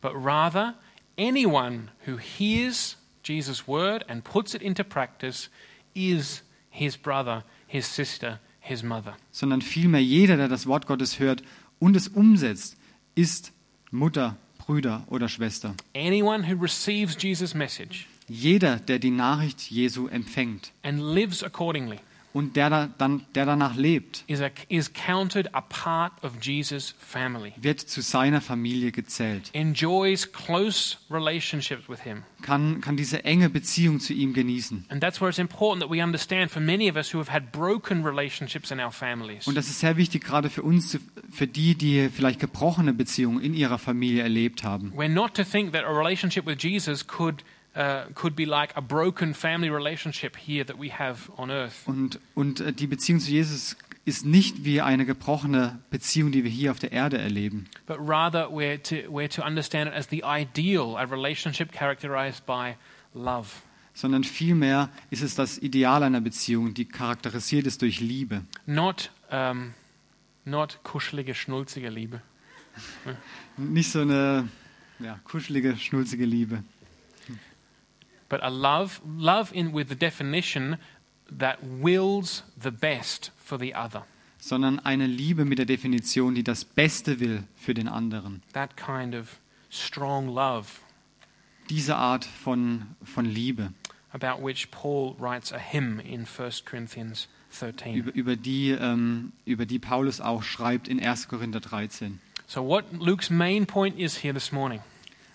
[0.00, 0.74] but rather
[1.18, 5.50] anyone who hears Jesus' word and puts it into practice
[5.94, 9.16] is his brother, his sister, his mother.
[9.32, 11.42] sondern vielmehr jeder, der das Wort Gottes hört
[11.80, 12.76] und es umsetzt,
[13.14, 13.52] ist
[13.90, 15.74] Mutter, Brüder oder Schwester.
[15.96, 21.98] Anyone who receives Jesus' message Jeder, der die Nachricht Jesu empfängt and lives accordingly
[22.32, 26.94] und der, da, dann, der danach lebt, is, a, is counted a part of Jesus'
[26.98, 32.22] family, wird zu seiner Familie gezählt, enjoys close relationships with him.
[32.42, 34.84] kann, kann diese enge Beziehung zu ihm genießen.
[34.88, 37.52] And that's where it's important that we understand for many of us who have had
[37.52, 39.46] broken relationships in our families.
[39.46, 40.98] Und das ist sehr wichtig, gerade für uns,
[41.30, 44.92] für die, die vielleicht gebrochene Beziehungen in ihrer Familie erlebt haben.
[44.96, 47.44] We're not to think that a relationship with Jesus could,
[47.76, 51.86] uh, could be like a broken family relationship here that we have on earth.
[51.86, 56.50] Und, und äh, die Beziehung zu Jesus ist nicht wie eine gebrochene Beziehung, die wir
[56.50, 60.22] hier auf der Erde erleben, but rather we're to, we're to understand it as the
[60.26, 62.74] ideal, a relationship characterized by
[63.14, 63.48] love.
[63.94, 68.42] sondern vielmehr ist es das Ideal einer Beziehung, die charakterisiert ist durch Liebe.
[68.66, 69.74] Not, um,
[70.44, 72.22] not kuschelige, schnulzige Liebe.
[73.56, 74.48] Nicht so eine
[74.98, 76.64] ja, kuschelige, schnulzige Liebe,
[78.32, 80.78] but a love, love in, with the definition
[81.30, 84.04] that wills the best for the other.
[84.38, 88.42] sondern eine Liebe mit der Definition, die das Beste will für den anderen.
[88.54, 89.38] That kind of
[89.70, 90.80] strong love
[91.68, 93.72] Diese Art von, von Liebe,
[94.12, 97.28] about which Paul writes a hymn in 1 Corinthians
[97.60, 97.94] 13.
[97.94, 101.28] über, über, die, ähm, über die Paulus auch schreibt in 1.
[101.28, 102.18] Korinther 13.
[102.46, 104.80] So, what Luke's main point is here this morning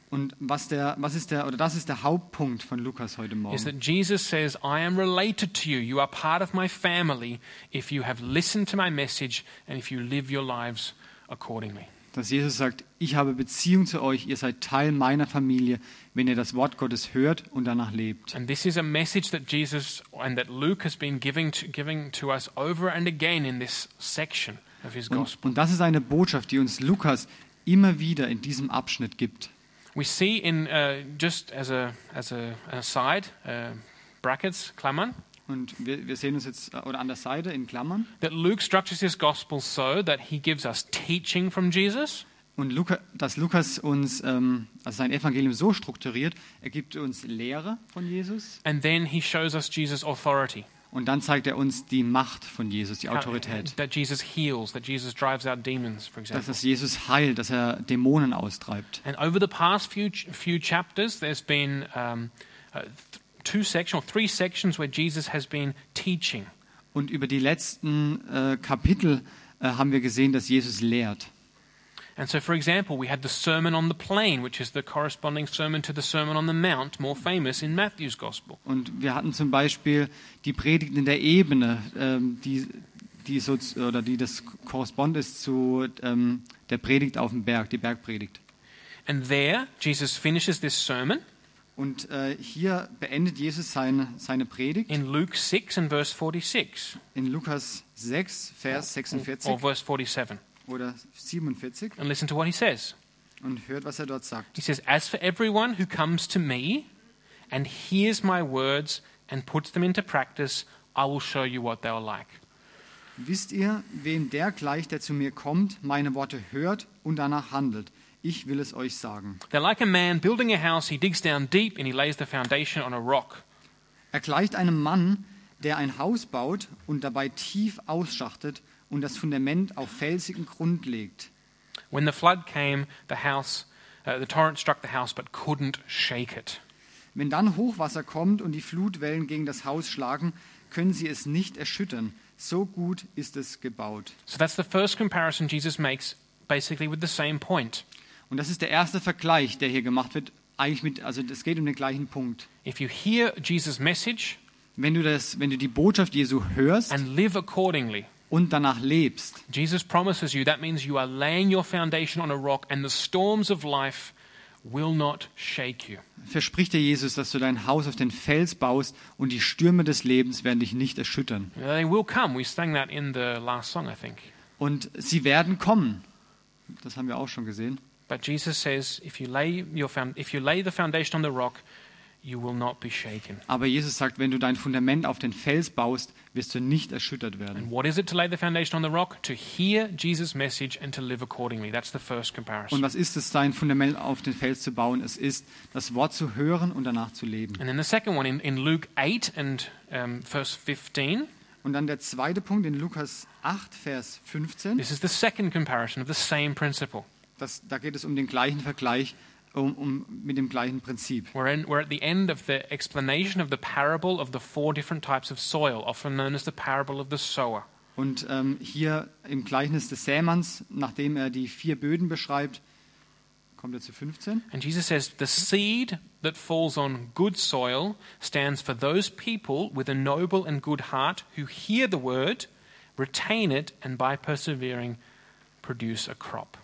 [0.10, 3.41] Und was, der, was ist der, oder das ist der Hauptpunkt von Lukas heute is
[3.41, 3.63] Morgen.
[3.65, 5.80] that Jesus says, I am related to you.
[5.80, 7.39] You are part of my family
[7.74, 10.93] if you have listened to my message and if you live your lives
[11.28, 11.86] accordingly.
[12.13, 15.80] Dass Jesus sagt, ich habe Beziehung zu euch, ihr seid Teil meiner Familie,
[16.15, 18.34] wenn ihr das Wort Gottes hört und danach lebt.
[18.34, 22.12] And this is a message that Jesus and that Luke has been giving to, giving
[22.13, 25.50] to us over and again in this section of his Und, gospel.
[25.50, 27.28] und das ist eine Botschaft, die uns Lukas
[27.65, 29.52] immer wieder in diesem Abschnitt gibt.
[29.98, 33.72] We see in uh, just as a as a an aside, uh,
[34.22, 35.16] brackets, Klammern,
[35.48, 38.62] Und wir, wir sehen uns jetzt, äh, oder an der Seite in Klammern, that Luke
[38.62, 42.26] structures his gospel so that he gives us teaching from Jesus,
[42.58, 47.78] und Luca, dass Lukas uns, ähm, also sein Evangelium so strukturiert, er gibt uns Lehre
[47.94, 48.60] von Jesus.
[48.64, 50.66] And then he shows us Jesus' authority.
[50.91, 53.76] Und dann zeigt er uns die Macht von Jesus, die Autorität.
[53.78, 56.47] That Jesus heals, that Jesus drives out demons, for Dass example.
[56.47, 59.02] das Jesus heilt, dass er Dämonen austreibt.
[59.06, 62.32] And over the past few few chapters, there's been um,
[62.73, 62.82] uh,
[63.43, 66.45] two sections, or three sections where Jesus has been teaching.
[66.93, 69.21] Und über die letzten äh, Kapitel
[69.60, 71.28] äh, haben wir gesehen, dass Jesus lehrt.
[72.17, 75.45] And so, for example, we had the Sermon on the Plain, which is the corresponding
[75.45, 78.58] sermon to the Sermon on the Mount, more famous in Matthew's Gospel.
[78.65, 80.10] Und wir hatten zum Beispiel
[80.43, 82.65] die Predigten in der Ebene, ähm, die,
[83.27, 87.77] die, so, oder die das korrespond ist zu ähm, der Predigt auf dem Berg, die
[87.77, 88.39] Bergpredigt.
[89.06, 91.19] And there, Jesus finishes this sermon
[91.77, 97.27] Und äh, hier beendet Jesus seine, seine Predigt in Luke 6 and verse 46, in
[97.27, 100.39] Lukas 6, Vers or 46 verse 47.
[100.67, 102.95] oder 47 And listen to what he says.
[103.43, 104.56] und hört, was er dort sagt.
[104.56, 106.86] He says, As for everyone who comes to me
[107.49, 111.89] and hears my words and puts them into practice, I will show you what they
[111.89, 112.27] are like.
[113.17, 117.91] Wisst ihr, wem der gleicht, der zu mir kommt, meine Worte hört und danach handelt?
[118.21, 119.39] Ich will es euch sagen.
[119.51, 122.25] They're like a man building a house, he digs down deep and he lays the
[122.25, 123.43] foundation on a rock.
[124.12, 125.25] Er gleicht einem Mann,
[125.63, 131.30] der ein Haus baut und dabei tief ausschachtet und das Fundament auf felsigen Grund legt.
[131.91, 133.65] When the flood came, the house,
[134.06, 136.62] uh, the torrent struck the house but couldn't shake it.
[137.13, 140.34] Wenn dann Hochwasser kommt und die Flutwellen gegen das Haus schlagen,
[140.69, 142.13] können sie es nicht erschüttern.
[142.38, 144.13] So gut ist es gebaut.
[144.26, 146.15] So that's the first comparison Jesus makes,
[146.47, 147.86] basically with the same point.
[148.30, 150.32] Und das ist der erste Vergleich, der hier gemacht wird.
[150.58, 152.47] Eigentlich mit, also es geht um den gleichen Punkt.
[152.65, 154.38] If you hear Jesus' message
[154.80, 159.44] Wenn du, das, wenn du die Botschaft Jesu hörst and live accordingly, und danach lebst,
[159.52, 162.90] Jesus promises you that means you are laying your foundation on a rock and the
[162.90, 164.13] storms of life
[164.63, 165.98] will not shake you.
[166.26, 170.04] verspricht dir Jesus, dass du dein Haus auf den Fels baust und die Stürme des
[170.04, 171.52] Lebens werden dich nicht erschüttern.
[171.56, 172.38] They will come.
[172.38, 174.18] We sang that in the last song, I think.
[174.58, 176.04] Und sie werden kommen.
[176.84, 177.80] Das haben wir auch schon gesehen.
[178.08, 181.56] But Jesus says, if you lay, your if you lay the foundation on the rock,
[182.28, 183.40] you will not be shaken.
[183.48, 187.40] Aber Jesus sagt, wenn du dein Fundament auf den Fels baust, wirst du nicht erschüttert
[187.40, 187.58] werden.
[187.58, 189.22] And what is it to lay the foundation on the rock?
[189.24, 191.72] To hear Jesus' message and to live accordingly.
[191.72, 192.82] That's the first Und comparison.
[192.82, 195.02] was ist es, dein Fundament auf den Fels zu bauen?
[195.02, 197.56] Es ist, das Wort zu hören und danach zu leben.
[197.60, 201.24] And then the second one in, in Luke 8 and um, verse 15,
[201.63, 204.78] Und dann der zweite Punkt in Lukas 8, Vers 15.
[204.78, 207.04] this is the second comparison of the same principle.
[207.38, 209.16] Das, da geht es um den gleichen Vergleich,
[209.58, 211.34] um, um, mit dem gleichen Prinzip.
[211.34, 214.74] We're, in, we're at the end of the explanation of the parable of the four
[214.74, 217.65] different types of soil, often known as the parable of the sower.
[217.96, 222.62] Und ähm, hier im Gleichnis des Sämanns, nachdem er die vier Böden beschreibt,
[223.58, 224.43] kommt er zu 15.
[224.52, 229.89] And Jesus says, The seed that falls on good soil stands for those people with
[229.89, 232.48] a noble and good heart who hear the word,
[232.98, 234.98] retain it, and by persevering
[235.63, 236.58] produce a crop.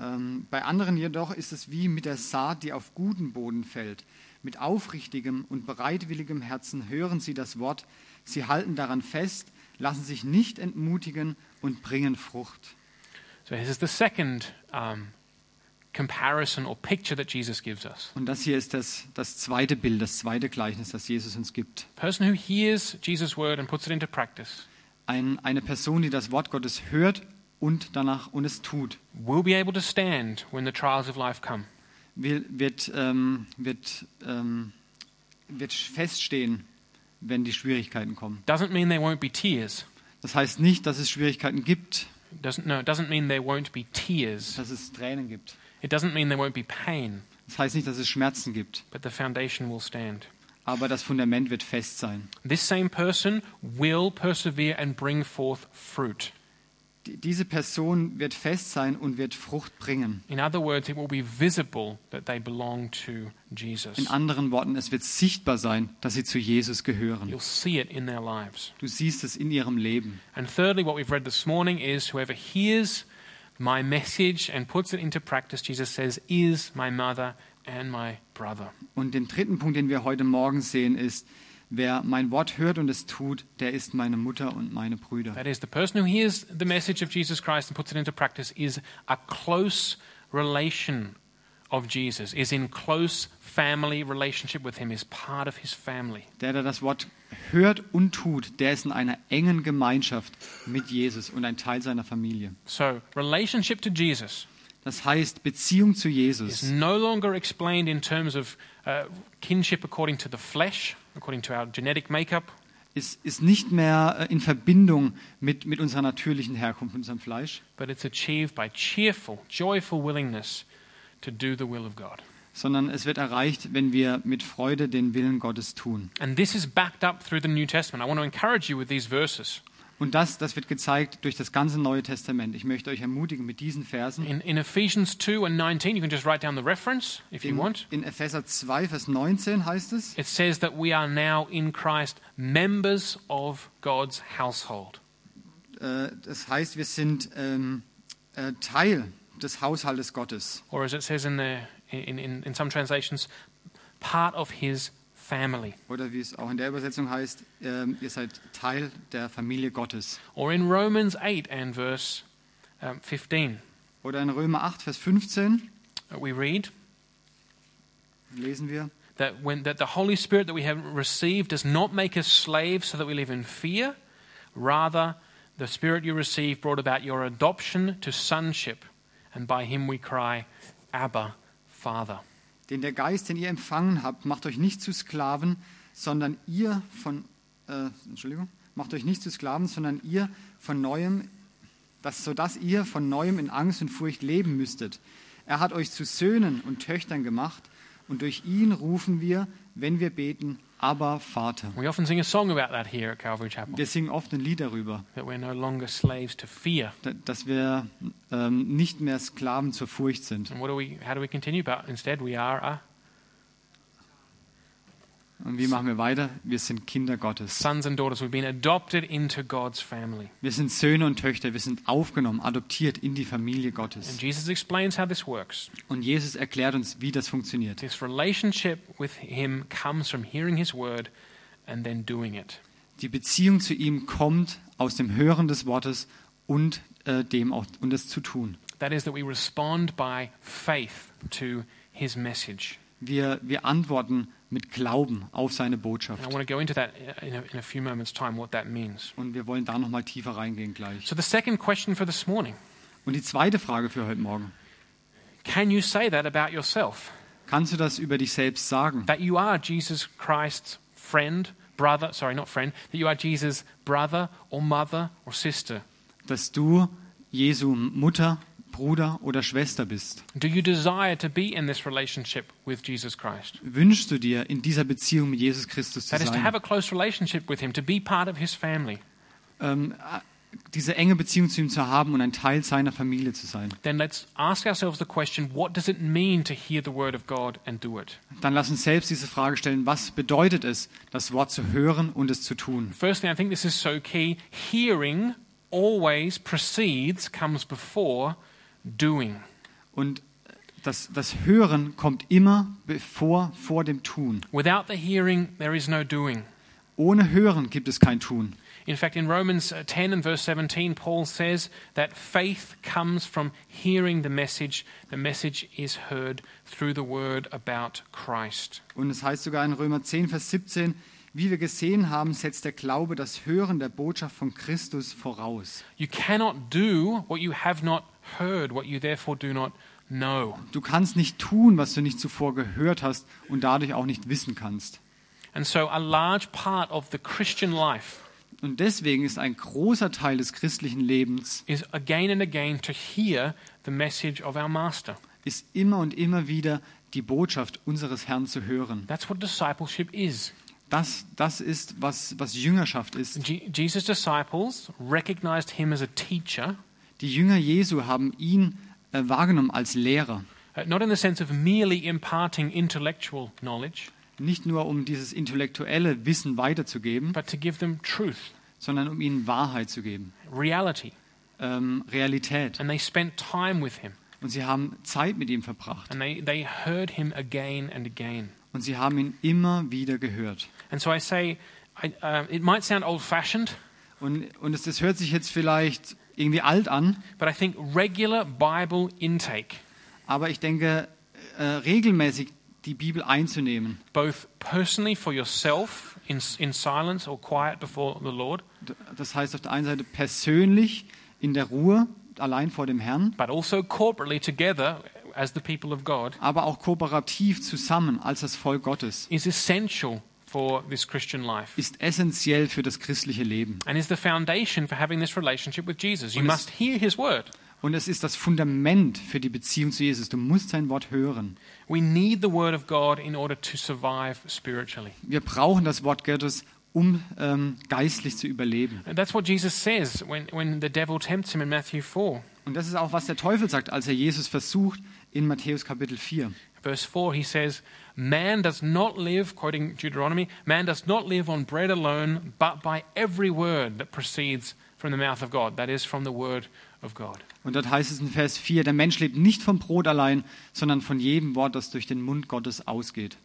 [0.00, 4.04] Ähm, bei anderen jedoch ist es wie mit der Saat, die auf guten Boden fällt.
[4.42, 7.86] Mit aufrichtigem und bereitwilligem Herzen hören sie das Wort,
[8.24, 12.76] sie halten daran fest, lassen sich nicht entmutigen und bringen Frucht.
[13.48, 15.08] So this is the second um,
[15.92, 18.12] comparison or picture that Jesus gives us.
[18.14, 21.86] Und das hier ist das, das zweite Bild, das zweite Gleichnis, das Jesus uns gibt.
[21.96, 24.66] person who hears Jesus' word and puts it into practice
[25.06, 27.22] Ein, eine Person, die das Wort Gottes hört
[27.60, 31.40] und danach und es tut, will be able to stand when the trials of life
[31.40, 31.64] come.
[32.14, 34.72] will, wird, ähm, wird, ähm,
[35.48, 36.64] wird feststehen,
[37.20, 38.42] wenn die Schwierigkeiten kommen.
[38.46, 39.86] Doesn't mean there won't be tears.
[40.22, 42.06] Das heißt nicht, dass es Schwierigkeiten gibt,
[42.42, 44.56] Doesn't no, it doesn't mean there won't be tears.
[44.56, 45.54] dass es Tränen gibt.
[45.82, 49.02] It doesn't mean there won't be pain, Das heißt nicht, dass es Schmerzen gibt, but
[49.04, 50.26] the foundation will stand.
[50.64, 52.28] aber das Fundament wird fest sein.
[52.46, 56.32] This same person will persevere and bring forth fruit.
[57.06, 60.22] Die- Diese Person wird fest sein und wird Frucht bringen.
[60.28, 63.96] In other words, it will be visible that they belong to Jesus.
[63.98, 67.28] In anderen Worten, es wird sichtbar sein, dass sie zu Jesus gehören.
[67.30, 68.72] You'll see it in their lives.
[68.78, 70.20] Du siehst es in ihrem Leben.
[70.34, 73.06] And thirdly, what we've read this morning is whoever hears
[73.58, 78.72] my message and puts it into practice, Jesus says, is my mother and my brother.
[78.94, 81.26] Und den dritten Punkt, den wir heute Morgen sehen, ist,
[81.70, 85.34] wer mein Wort hört und es tut, der ist meine Mutter und meine Brüder.
[85.34, 88.12] That is, the person who hears the message of Jesus Christ and puts it into
[88.12, 89.96] practice is a close
[90.32, 91.16] relation
[91.70, 96.24] of Jesus, is in close family relationship with him, is part of his family.
[96.40, 97.08] Der, der das Wort
[97.50, 100.32] hört und tut, der ist in einer engen Gemeinschaft
[100.66, 102.54] mit Jesus und ein Teil seiner Familie.
[102.66, 104.46] So, relationship to Jesus
[104.86, 109.06] Das heißt, Beziehung zu is Jesus no longer explained in terms of uh,
[109.40, 112.52] kinship according to the flesh, according to our genetic makeup,
[112.94, 117.62] ist, ist nicht mehr äh, in Verbindung mit, mit unserer natürlichen Herkunft, mit unserem Fleisch,
[117.76, 120.64] but it's achieved by cheerful, joyful willingness
[121.20, 122.22] to do the will of God.
[122.52, 126.10] sondern es wird erreicht, wenn wir mit Freude den Willen Gottes tun.
[126.20, 128.02] And this is backed up through the New Testament.
[128.02, 129.60] I want to encourage you with these verses.
[129.98, 132.54] Und das, das wird gezeigt durch das ganze Neue Testament.
[132.54, 134.26] Ich möchte euch ermutigen mit diesen Versen.
[134.26, 137.50] In, in Ephesians 2 and 19, you can just write down the reference if you
[137.52, 137.86] In, want.
[137.90, 142.20] in Epheser 2, Vers 19 heißt es, It says that we are now in Christ
[142.36, 145.00] members of God's household.
[145.80, 147.82] äh, das heißt, wir sind ähm,
[148.34, 149.10] äh, Teil
[149.42, 150.62] des Haushaltes Gottes.
[150.70, 151.56] Or as it says in, the,
[151.90, 153.28] in, in, in some translations,
[154.00, 154.92] part of his
[155.26, 155.74] family.
[155.88, 160.20] Oder wie es auch in der Übersetzung heißt, ähm, ihr seid Teil der Familie Gottes.
[160.34, 162.22] Or in Romans 8 and verse
[162.80, 163.60] um, 15,
[164.02, 165.68] Oder in Römer 8, Vers 15
[166.12, 166.70] uh, we read
[168.36, 172.16] lesen wir, that, when, that the Holy Spirit that we have received does not make
[172.16, 173.96] us slaves so that we live in fear.
[174.54, 175.16] Rather,
[175.58, 178.84] the Spirit you received brought about your adoption to sonship,
[179.34, 180.44] and by him we cry,
[180.92, 181.34] Abba,
[181.68, 182.20] Father.
[182.70, 185.56] Denn der Geist, den ihr empfangen habt, macht euch nicht zu Sklaven,
[185.92, 187.24] sondern ihr von,
[187.68, 191.28] äh, Entschuldigung, macht euch nicht zu Sklaven, sondern ihr von neuem,
[192.02, 195.00] das, sodass ihr von neuem in Angst und Furcht leben müsstet.
[195.46, 197.62] Er hat euch zu Söhnen und Töchtern gemacht
[198.08, 201.72] und durch ihn rufen wir, wenn wir beten, aber Vater.
[201.76, 204.40] We often sing a song about that here at Calvary Chapel, Wir singen oft ein
[204.40, 206.92] Lied darüber, that we're no longer slaves to fear.
[207.02, 207.86] da- dass wir
[208.30, 210.50] ähm, nicht mehr Sklaven zur Furcht sind.
[210.50, 211.62] And what do we, how do we continue?
[211.62, 212.80] But instead, we are a
[215.46, 216.30] Und wie machen wir weiter?
[216.42, 217.60] Wir sind Kinder Gottes.
[217.60, 218.20] sons and daughters.
[218.20, 220.28] We've been adopted into God's family.
[220.40, 221.52] Wir sind Söhne und Töchter.
[221.52, 224.20] Wir sind aufgenommen, adoptiert in die Familie And Gottes.
[224.20, 225.70] Jesus explains how this works.
[225.86, 227.78] Und Jesus erklärt uns, wie das funktioniert.
[227.78, 231.10] This relationship with Him comes from hearing His word
[231.66, 232.58] and then doing it.
[233.00, 236.08] Die Beziehung zu ihm kommt aus dem Hören des Wortes
[236.48, 238.56] und äh, dem auch und es zu tun.
[238.80, 242.80] That is, that we respond by faith to His message.
[243.06, 246.32] Wir, wir antworten mit Glauben auf seine And I Botschaft.
[246.32, 246.90] want to go into that
[247.22, 249.12] in a, in a few moments' time, what that means.
[249.16, 251.06] Und wir wollen da noch mal tiefer reingehen gleich.
[251.06, 252.54] So, the second question for this morning
[253.04, 254.52] Und die zweite Frage für heute Morgen:
[255.44, 257.12] can you say that about yourself?
[257.46, 259.06] Kannst du das über dich selbst sagen?
[259.06, 264.28] That you are Jesus Christ's friend, brother, sorry, not friend, that you are Jesus' brother
[264.50, 265.82] or mother or sister?
[266.26, 266.88] Dass du
[267.30, 268.38] Jesu Mutter,
[268.76, 270.22] Bruder oder Schwester bist?
[270.34, 273.58] Do you desire to be in this relationship with Jesus Christ?
[273.62, 276.44] Wünschst du dir, in dieser Beziehung mit Jesus Christus zu That is to sein?
[276.44, 278.98] have a close relationship with Him, to be part of His family.
[279.60, 279.94] ähm,
[280.74, 283.70] diese enge Beziehung zu ihm zu haben und ein Teil seiner Familie zu sein.
[283.82, 287.26] Then let's ask ourselves the question what does it mean to hear the word of
[287.26, 288.18] God and do it?
[288.40, 292.30] Dann lass uns selbst diese Frage stellen, was bedeutet es, das Wort zu hören und
[292.30, 292.92] es zu tun?
[292.98, 294.36] Firstly, I think this is so key.
[294.70, 295.34] Hearing
[295.70, 298.36] always precedes, comes before
[298.86, 299.40] doing.
[299.92, 300.22] Und
[300.82, 304.42] das, das Hören kommt immer bevor vor dem Tun.
[304.52, 306.44] Without the hearing, there is no doing.
[306.96, 308.54] Ohne Hören gibt es kein Tun.
[308.86, 313.50] In fact, in Romans uh, 10 and verse 17, Paul says that faith comes from
[313.66, 314.86] hearing the message.
[315.10, 318.82] The message is heard through the word about Christ.
[318.94, 320.94] Und es heißt sogar in Römer 10, Vers 17,
[321.34, 325.82] wie wir gesehen haben, setzt der Glaube das Hören der Botschaft von Christus voraus.
[325.96, 328.04] You cannot do what you have not
[328.38, 329.72] heard, what you therefore do not
[330.08, 330.58] know.
[330.72, 334.54] Du kannst nicht tun, was du nicht zuvor gehört hast und dadurch auch nicht wissen
[334.54, 335.00] kannst.
[335.54, 338.18] And so, a large part of the Christian life
[338.62, 343.54] Und deswegen ist ein großer Teil des christlichen Lebens is again and again to hear
[343.84, 345.16] the message of our Master.
[345.44, 346.80] ist immer und immer wieder
[347.14, 349.06] die Botschaft unseres Herrn zu hören.
[349.06, 350.52] That's what discipleship is.
[350.90, 353.48] Das, das ist, was, was Jüngerschaft ist.
[353.48, 356.76] Je- Jesus' disciples recognized him as a teacher,
[357.20, 358.76] Die Jünger Jesu haben ihn
[359.12, 360.44] äh, wahrgenommen als Lehrer.
[360.76, 364.08] Uh, not in the sense of merely imparting intellectual knowledge,
[364.38, 368.36] Nicht nur um dieses intellektuelle Wissen weiterzugeben, but to give them truth,
[368.78, 371.12] sondern um ihnen Wahrheit zu geben, reality.
[371.58, 372.78] ähm, Realität.
[372.80, 374.12] And they spent time with him,
[374.42, 376.10] Und sie haben Zeit mit ihm verbracht.
[376.10, 378.50] and they, they heard him again and again.
[378.74, 380.68] Und sie haben ihn immer wieder gehört.
[380.90, 381.56] And so I say,
[382.02, 383.74] I, uh, it might sound old fashioned,
[384.20, 388.44] Und, und es, das hört sich jetzt vielleicht irgendwie alt an, but I think regular
[388.44, 389.76] Bible intake,
[390.26, 391.08] aber ich denke,
[391.58, 392.52] äh, regelmäßig
[392.84, 398.62] die Bibel einzunehmen, both personally for yourself in, in silence or quiet before the Lord,
[398.82, 401.06] D- das heißt auf der einen Seite persönlich
[401.40, 402.06] in der Ruhe,
[402.38, 405.02] allein vor dem Herrn, but also corporately together
[405.34, 410.22] as the people of God, aber auch kooperativ zusammen als das Volk Gottes, is essential
[410.46, 411.72] for this Christian life.
[411.76, 413.78] ist essentiell für das christliche Leben.
[413.84, 416.34] And is the foundation for having this relationship with Jesus.
[416.34, 417.50] You Und es- must hear his word.
[417.82, 420.28] Und es ist das Fundament für die Beziehung zu Jesus.
[420.30, 421.56] Du musst sein Wort hören.
[421.88, 425.10] We need the word of God in order to survive spiritually.
[425.22, 429.02] Wir brauchen das Wort Gottes, um ähm, geistlich zu überleben.
[429.04, 432.42] And that's what Jesus says when, when the devil tempts him in Matthew 4.
[432.64, 434.98] Und das ist auch, was der Teufel sagt, als er Jesus versucht
[435.30, 436.52] in Matthäus Kapitel 4.
[436.86, 437.82] Verse 4, he says,
[438.14, 443.02] Man does not live, quoting Deuteronomy, man does not live on bread alone, but by
[443.16, 445.76] every word that proceeds from the mouth of God.
[445.78, 446.68] That is, from the word
[447.02, 447.38] of God.
[447.64, 451.00] Und dort heißt es in Vers 4, der Mensch lebt nicht vom Brot allein, sondern
[451.00, 453.36] von jedem Wort, das durch den Mund Gottes ausgeht.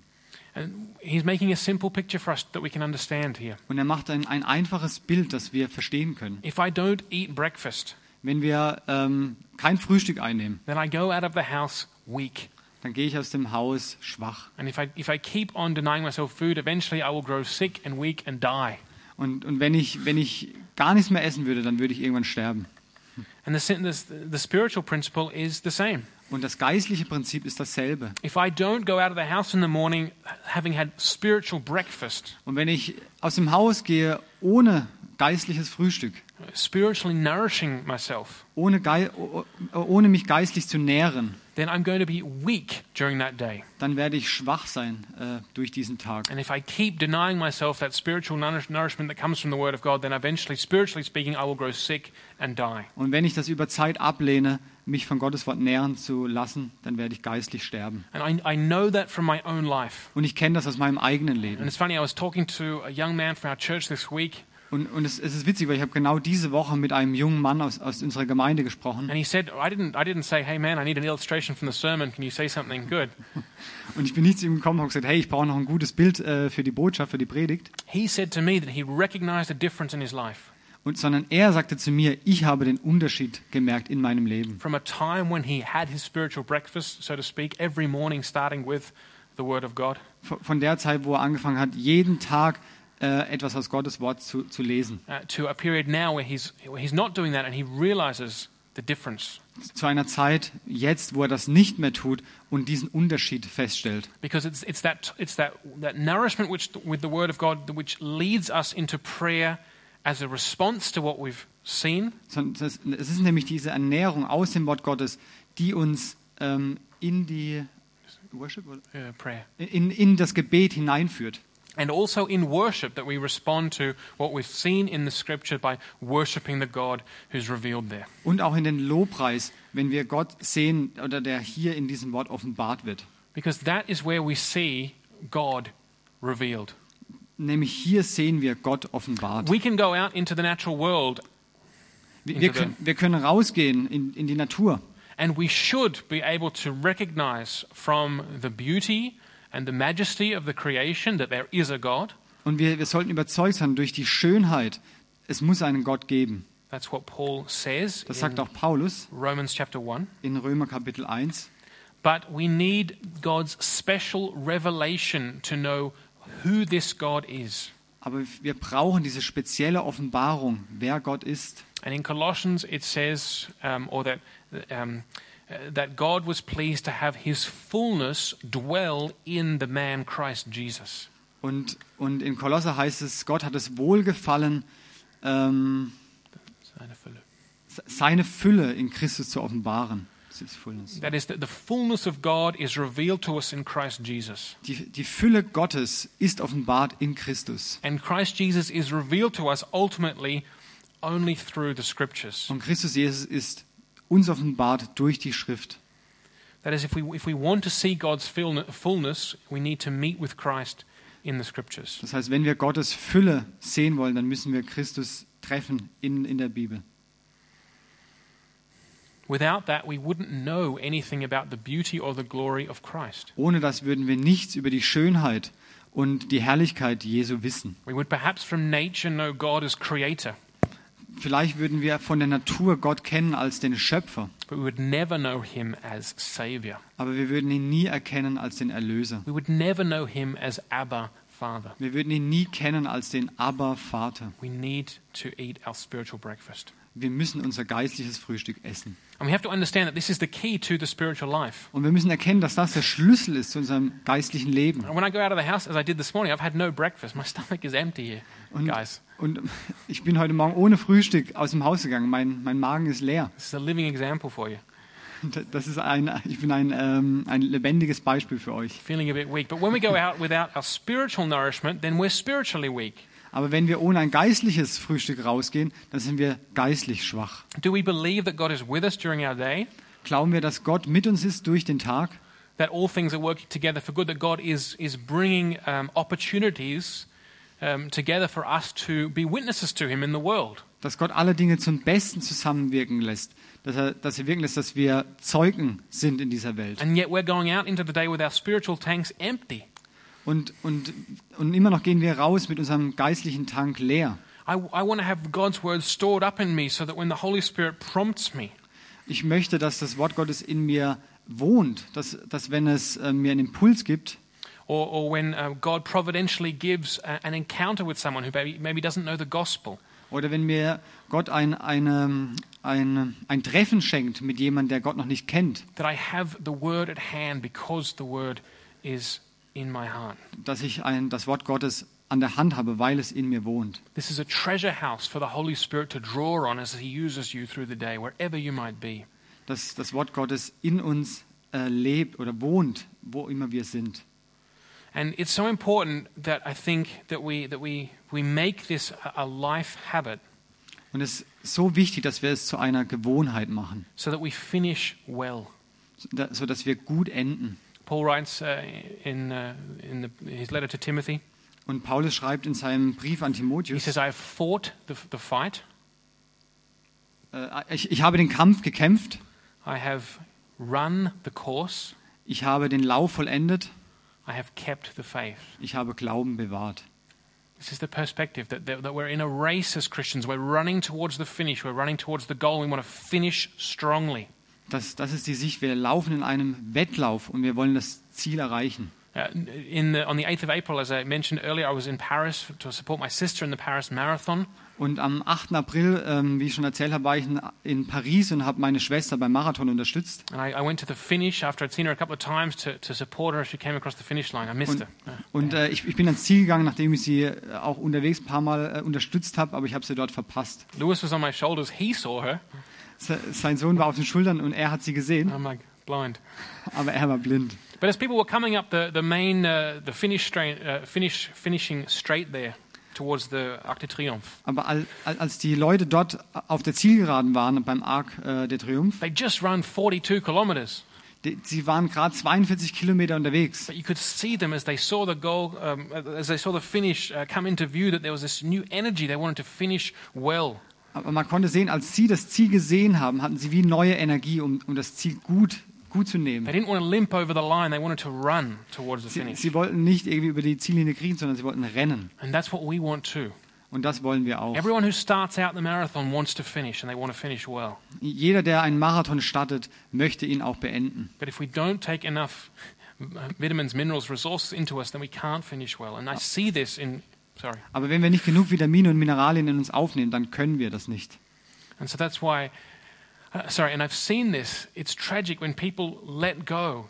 [0.54, 3.58] And he's making a simple picture for us that we can understand here.
[3.70, 6.44] Und er macht ein, ein einfaches Bild, das wir verstehen können.
[6.46, 11.24] If I don't eat breakfast, Wenn wir ähm, kein Frühstück einnehmen, then I go out
[11.24, 12.52] of the house weak.
[12.82, 14.50] Dann gehe ich aus dem Haus schwach.
[14.58, 17.82] And if I, if I keep on denying myself food, eventually I will grow sick
[17.86, 18.78] and weak and die.
[19.18, 22.24] Und, und wenn, ich, wenn ich gar nichts mehr essen würde, dann würde ich irgendwann
[22.24, 22.66] sterben.
[23.46, 23.92] And the, the,
[24.32, 26.04] the spiritual principle is the same.
[26.32, 28.14] Und das geistliche Prinzip ist dasselbe.
[28.24, 30.12] If I don't go out of the house in the morning
[30.46, 36.14] having had spiritual breakfast, Und wenn ich aus dem Haus gehe ohne geistliches Frühstück,
[36.56, 38.82] spiritually nourishing myself, ohne,
[39.74, 43.64] ohne mich geistlich zu nähren, then I'm going to be weak during that day.
[43.80, 46.30] dann werde ich schwach sein äh, durch diesen Tag.
[46.32, 49.74] And if I keep denying myself that spiritual nourish- nourishment that comes from the Word
[49.74, 52.86] of God, then eventually, spiritually speaking, I will grow sick and die.
[52.96, 56.98] Und wenn ich das über Zeit ablehne, mich von Gottes Wort nähren zu lassen, dann
[56.98, 58.04] werde ich geistlich sterben.
[58.14, 60.10] And I, I know that from my own life.
[60.16, 61.68] Und ich kenne das aus meinem eigenen And Leben.
[61.68, 64.86] it's funny, I was talking to a young man from our church this week, Und,
[64.88, 67.62] und es, es ist witzig, weil ich habe genau diese Woche mit einem jungen Mann
[67.62, 69.10] aus, aus unserer Gemeinde gesprochen.
[69.10, 71.70] and he said, I didn't, I didn't say, hey man, I need an illustration from
[71.70, 72.14] the sermon.
[72.14, 73.10] Can you say something good?
[73.96, 75.66] Und ich bin nicht zu ihm gekommen und habe gesagt, hey, ich brauche noch ein
[75.66, 77.70] gutes Bild äh, für die Botschaft, für die Predigt.
[77.86, 80.40] He said to me that he recognized a difference in his life
[80.86, 84.58] Und, sondern er sagte zu mir, ich habe den Unterschied gemerkt in meinem Leben.
[84.62, 88.66] from a time when he had his spiritual breakfast, so to speak, every morning starting
[88.66, 88.94] with
[89.38, 92.60] the Word of God, Von von der Zeit, wo er angefangen hat, jeden Tag
[93.02, 95.00] äh, etwas aus Gottes Wort zu, zu lesen.
[95.08, 98.48] uh, to a period now where he's, where he's not doing that and he realizes
[98.76, 99.40] the difference.
[99.74, 104.10] Zu einer Zeit jetzt, wo er das nicht mehr tut und diesen Unterschied feststellt.
[104.22, 107.98] Because it's, it's, that, it's that, that nourishment which, with the Word of God which
[108.00, 109.58] leads us into prayer
[110.04, 114.84] as a response to what we've seen, Es ist nämlich diese Ernährung aus dem Wort
[114.84, 115.20] Gottes,
[115.58, 117.66] die uns ähm, in die
[118.32, 118.78] Worship, uh,
[119.18, 119.46] prayer.
[119.58, 121.42] in, in das Gebet hineinführt.
[121.78, 125.78] And also in worship, that we respond to what we've seen in the scripture by
[126.02, 128.06] worshiping the God who's revealed there.
[128.26, 132.30] Und auch in den Lobpreis, wenn wir Gott sehen oder der hier in diesem Wort
[132.30, 133.06] offenbart wird.
[133.34, 134.94] Because that is where we see
[135.30, 135.70] God
[136.22, 136.74] revealed.
[137.38, 139.50] Nämlich hier sehen wir Gott offenbart.
[139.50, 141.22] We can go out into the natural world
[142.24, 144.80] Wir, wir, können, wir können rausgehen in, in die Natur
[145.18, 149.18] and we should be able to recognize from the beauty
[149.52, 152.16] and the majesty of the creation that there is a God.
[152.44, 154.80] und wir, wir sollten überzeugt sein durch die Schönheit.
[155.28, 156.46] Es muss einen Gott geben.
[156.70, 160.08] That's what Paul says Das in sagt auch Paulus Romans chapter 1.
[160.22, 161.50] in Römer Kapitel 1.
[162.04, 165.94] But we need God's special revelation to know
[166.44, 167.72] who this God is.
[168.00, 171.64] Aber wir brauchen diese spezielle Offenbarung, wer Gott ist.
[171.84, 174.20] And in Colossians, it says, um, or that,
[174.72, 175.04] um,
[175.74, 181.10] that God was pleased to have his fullness dwell in the man Christ Jesus.
[181.42, 184.64] Und, und in Kolosser heißt es, Gott hat es wohlgefallen,
[185.24, 185.92] ähm,
[186.78, 187.22] Seine Fülle.
[187.88, 190.08] seine Fülle in Christus zu offenbaren.
[190.30, 191.00] Das ist Fullness.
[191.02, 194.56] That is, the fullness of God is revealed to us in Christ Jesus.
[194.66, 197.80] Die, die Fülle Gottes ist offenbart in Christus.
[197.84, 200.46] And Christ Jesus is revealed to us ultimately
[201.02, 202.50] only through the scriptures.
[202.50, 203.66] Und Christus Jesus ist
[204.12, 205.80] uns offenbart durch die Schrift.
[206.64, 209.90] That is, if we, if we want to see God's fullne- fullness, we need to
[209.90, 210.86] meet with Christ
[211.24, 211.98] in the scriptures.
[212.02, 216.38] Das heißt, wenn wir Gottes Fülle sehen wollen, dann müssen wir Christus treffen in, in
[216.38, 216.84] der Bibel.
[219.28, 223.32] Without that, we wouldn't know anything about the beauty or the glory of Christ.
[223.38, 225.52] Ohne das würden wir nichts über die Schönheit
[225.92, 227.78] und die Herrlichkeit Jesu wissen.
[227.86, 230.36] We would perhaps from nature know God as creator,
[231.20, 235.18] Vielleicht würden wir von der Natur Gott kennen als den Schöpfer, but we would never
[235.18, 236.80] know him as Savior.
[236.98, 239.22] aber wir würden ihn nie erkennen als den Erlöser.
[239.26, 241.76] We would never know him as Abba, Father.
[241.80, 244.32] Wir würden ihn nie kennen als den Abba-Vater.
[244.42, 246.74] We need to eat our spiritual breakfast.
[246.94, 248.98] Wir müssen unser geistliches Frühstück essen.
[249.18, 251.70] And we have to understand that this is the key to the spiritual life.
[251.72, 254.84] Und wir müssen erkennen, dass das der Schlüssel ist zu unserem geistlichen Leben.
[254.84, 256.54] And when I go out of the house, as I did this morning, I've had
[256.56, 257.16] no breakfast.
[257.16, 258.22] My stomach is empty here,
[258.54, 259.02] Und, guys.
[259.18, 259.40] und
[259.88, 262.10] ich bin heute Morgen ohne Frühstück aus dem Haus gegangen.
[262.10, 263.32] Mein, mein Magen ist leer.
[263.36, 264.58] This is a living example for you.
[265.52, 268.74] Das ist ein, ich bin ein, ähm, ein lebendiges Beispiel für euch.
[268.82, 269.48] Feeling a bit weak.
[269.50, 272.96] But when we go out without our spiritual nourishment, then we're spiritually weak.
[273.32, 277.44] Aber wenn wir ohne ein geistliches Frühstück rausgehen, dann sind wir geistlich schwach.
[277.62, 279.68] Do we believe that God is with us during our day?
[280.04, 282.10] Glauben wir, dass Gott mit uns ist durch den Tag?
[282.58, 284.08] That all things are working together for good?
[284.08, 287.08] That God is, is bringing um, opportunities
[287.62, 290.64] um, together for us to be witnesses to Him in the world?
[290.82, 293.34] Dass Gott alle Dinge zum Besten zusammenwirken lässt?
[293.64, 296.82] Dass er, dass er wirken lässt, dass wir Zeugen sind in dieser Welt?
[296.82, 299.64] And yet we're going out into the day with our spiritual tanks empty.
[300.26, 300.94] Und, und,
[301.38, 304.18] und immer noch gehen wir raus mit unserem geistlichen Tank leer.
[304.48, 307.22] I, I want to have God's word stored up in me so that when the
[307.22, 308.50] Holy Spirit prompts me,
[309.08, 310.98] Ich möchte, dass das Wort Gottes in mir
[311.28, 314.18] wohnt, dass, dass wenn es äh, mir einen Impuls gibt
[314.72, 318.80] or, or when uh, God providentially gives a, an encounter with someone who maybe, maybe
[318.80, 319.80] doesn't know the gospel,
[320.12, 325.06] oder wenn mir Gott ein, eine, ein, ein Treffen schenkt mit jemandem, der Gott noch
[325.06, 328.42] nicht kennt, that I have the word at hand because the word
[328.82, 329.20] is
[329.54, 330.18] in my heart.
[330.46, 333.82] dass ich ein, das Wort Gottes an der Hand habe, weil es in mir wohnt.
[333.96, 337.34] This is a treasure house for the Holy Spirit to draw on as He uses
[337.34, 339.06] you through the day, wherever you might be.
[339.48, 344.04] Dass das Wort Gottes in uns äh, lebt oder wohnt, wo immer wir sind.
[344.94, 349.24] And it's so important that I think that we, that we, we make this a,
[349.24, 350.20] life habit
[350.94, 354.30] Und es ist so wichtig, dass wir es zu einer Gewohnheit machen, so that we
[354.32, 355.48] finish well.
[356.12, 357.58] da- sodass wir gut enden.
[357.86, 358.46] Paul writes uh,
[359.06, 361.22] in, uh, in the, his letter to Timothy,
[361.68, 365.18] Und Paulus schreibt in seinem Brief an he Timotheus, says, I have fought the, the
[365.18, 365.64] fight,
[367.32, 369.20] äh, ich, ich habe den Kampf gekämpft,
[369.66, 370.20] I have
[370.60, 373.70] run the course, ich habe den Lauf vollendet,
[374.32, 375.38] I have kept the faith.
[375.60, 376.84] ich habe Glauben bewahrt.
[377.58, 380.26] This is the perspective that, that, that we're in a race as Christians.
[380.26, 381.64] We're running towards the finish.
[381.64, 382.62] We're running towards the goal.
[382.62, 384.30] We want to finish strongly.
[384.70, 385.62] Das, das ist die Sicht.
[385.62, 388.92] Wir laufen in einem Wettlauf und wir wollen das Ziel erreichen.
[389.14, 389.28] Uh,
[389.70, 392.48] in the, on the 8th of April, as I mentioned earlier, I was in Paris
[392.60, 394.48] to support my sister in the Paris Marathon.
[394.82, 395.54] Und am 8.
[395.54, 398.80] April, ähm, wie ich schon erzählt habe, war ich in, in Paris und habe meine
[398.80, 400.24] Schwester beim Marathon unterstützt.
[400.34, 402.56] And I, I went to the finish after I'd seen her a couple of times
[402.64, 403.46] to, to support her.
[403.46, 404.50] She came across the finish line.
[404.52, 405.18] I missed Und, her.
[405.34, 408.26] Und äh, ich, ich bin ans Ziel gegangen, nachdem ich sie äh, auch unterwegs ein
[408.26, 410.66] paar Mal äh, unterstützt habe, aber ich habe sie dort verpasst.
[410.80, 411.70] Lewis was on my shoulders.
[411.70, 412.40] He saw her.
[412.98, 416.20] Se, sein Sohn war auf den Schultern und er hat sie gesehen, I'm like blind.
[416.74, 417.56] aber er war blind.
[417.80, 421.30] But as people were coming up the, the main, uh, the finish, straight, uh, finish,
[421.36, 422.56] finishing straight there
[422.94, 427.34] towards the Arc de Triomphe, Aber al, al- als die Leute dort auf der Zielgeraden
[427.36, 430.84] waren, beim Arc äh, der Triumph, they just run 42 kilometers.
[431.44, 433.68] sie waren gerade 42 Kilometer unterwegs.
[433.68, 436.60] But you could see them as they saw the goal, um, as they saw the
[436.60, 439.06] finish uh, come into view, that there was this new energy.
[439.08, 440.56] They wanted to finish well.
[440.94, 444.42] Aber man konnte sehen, als sie das Ziel gesehen haben, hatten sie wie neue Energie,
[444.42, 445.58] um, um das Ziel gut,
[445.92, 446.48] gut zu They nehmen.
[446.48, 447.70] didn't want to limp over the line.
[447.72, 449.40] They wanted to run towards the Sie, finish.
[449.40, 452.10] sie wollten nicht irgendwie über die Ziellinie kriegen, sondern sie wollten rennen.
[452.20, 453.32] And that's what we want too.
[453.70, 454.56] Und das wollen wir auch.
[454.58, 457.78] Everyone who starts out the marathon wants to finish, and they want to finish well.
[458.02, 461.10] Jeder, der einen Marathon startet, möchte ihn auch beenden.
[461.20, 462.52] But if we don't take enough
[463.40, 465.96] vitamins, minerals, resources into us, then we can't finish well.
[465.96, 467.02] And I see this in,
[467.40, 467.58] sorry.
[467.74, 470.88] Aber wenn wir nicht genug Vitamine und Mineralien in uns aufnehmen, dann können wir das
[470.88, 471.18] nicht.
[471.80, 472.50] And so that's why,
[473.34, 474.68] uh, sorry, and I've seen this.
[474.76, 476.86] It's tragic when people let go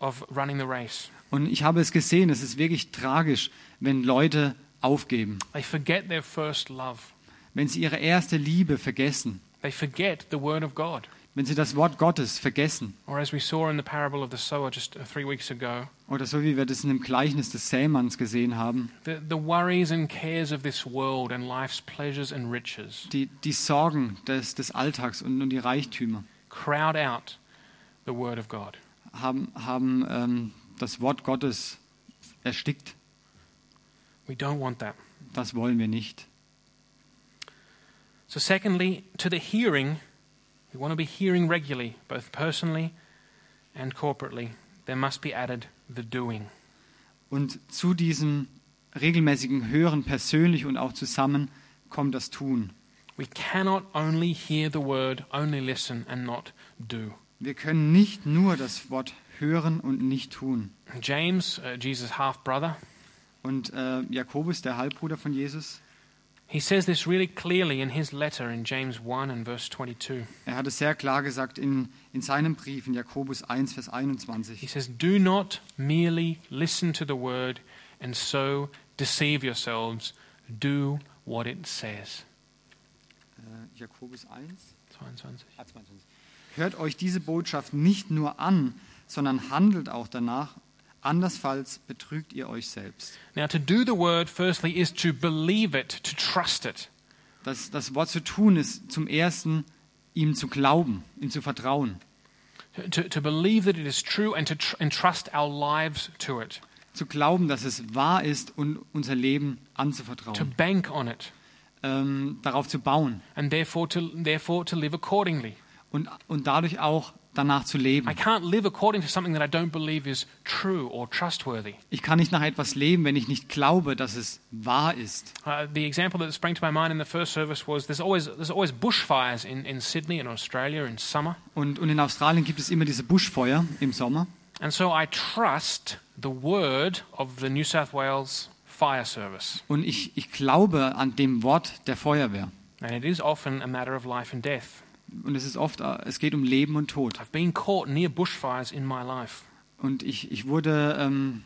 [0.00, 1.10] of running the race.
[1.30, 6.22] Und ich habe es gesehen, es ist wirklich tragisch, wenn Leute aufgeben, They forget their
[6.22, 7.00] first love.
[7.54, 11.08] wenn sie ihre erste Liebe vergessen, They forget the word of God.
[11.36, 14.38] Wenn sie das Wort Gottes vergessen, or as we saw in the parable of the
[14.38, 17.68] sower just uh, three weeks ago, oder so wie wir das in dem Gleichnis des
[17.68, 22.50] Sämanns gesehen haben, the, the worries and cares of this world and life's pleasures and
[22.50, 27.38] riches die, die Sorgen des, des Alltags und, und die Reichtümer crowd out
[28.06, 28.78] the word of God.
[29.12, 31.78] haben, haben ähm, das Wort Gottes
[32.44, 32.94] erstickt.
[34.26, 34.94] We don't want that.
[35.34, 36.26] Das wollen wir nicht.
[38.26, 40.00] So, secondly, to the hearing,
[40.76, 42.92] we want to be hearing regularly, both personally
[43.74, 44.50] and corporately.
[44.84, 46.50] There must be added the doing.
[47.30, 48.48] Und zu diesem
[48.94, 51.50] regelmäßigen Hören persönlich und auch zusammen
[51.88, 52.72] kommt das Tun.
[53.16, 57.14] We cannot only hear the word, only listen, and not do.
[57.40, 60.70] Wir können nicht nur das Wort hören und nicht tun.
[61.02, 62.76] James, uh, Jesus' half brother,
[63.46, 65.80] Und äh, Jakobus, der Halbbruder von Jesus,
[66.48, 70.26] he says this really clearly in his letter in James 1 and verse 22.
[70.46, 73.92] er hat es sehr klar gesagt in, in seinem Brief in Jakobus 1, Vers He
[73.92, 74.68] 21.
[74.68, 77.60] says, Do not merely listen to the word
[78.00, 80.12] and so deceive yourselves.
[80.48, 82.24] Do what it says.
[83.38, 85.44] Äh, Jakobus 1, 22.
[85.58, 86.00] ah, 22.
[86.54, 88.74] Hört euch diese Botschaft nicht nur an,
[89.08, 90.54] sondern handelt auch danach.
[91.06, 93.14] Andernfalls betrügt ihr euch selbst.
[93.34, 96.90] Now, to do the word, firstly, is to believe it, to trust it.
[97.44, 99.64] Das, das Wort zu tun ist zum Ersten,
[100.14, 101.96] ihm zu glauben, ihm zu vertrauen.
[102.90, 106.60] To, to believe that it is true and to tr- entrust our lives to it.
[106.92, 110.54] Zu glauben, dass es wahr ist und unser Leben To anzuvertrauen.
[110.56, 111.32] bank on it.
[111.82, 115.54] Ähm, darauf zu bauen And therefore to, therefore to live accordingly.
[115.90, 118.08] und, und dadurch auch danach zu leben.
[118.08, 121.74] I can't live according to something that I don't believe is true or trustworthy.
[121.90, 125.34] Ich kann nicht nach etwas leben, wenn ich nicht glaube, dass es wahr ist.
[125.46, 128.26] Uh, the example that sprang to my mind in the first service was there's always,
[128.26, 131.36] there's always bushfires in, in Sydney and Australia in summer.
[131.54, 134.26] Und, und in Australien gibt es immer diese Buschfeuer im Sommer.
[134.60, 139.62] And so I trust the word of the New South Wales Fire Service.
[139.68, 142.50] Und ich, ich glaube an dem Wort der Feuerwehr.
[142.80, 144.82] And it is often a matter of life and death.
[145.24, 147.18] Und es ist oft, es geht um Leben und Tod.
[147.18, 149.42] I've been caught near bushfires in my life.
[149.78, 151.42] Und ich, ich wurde ähm,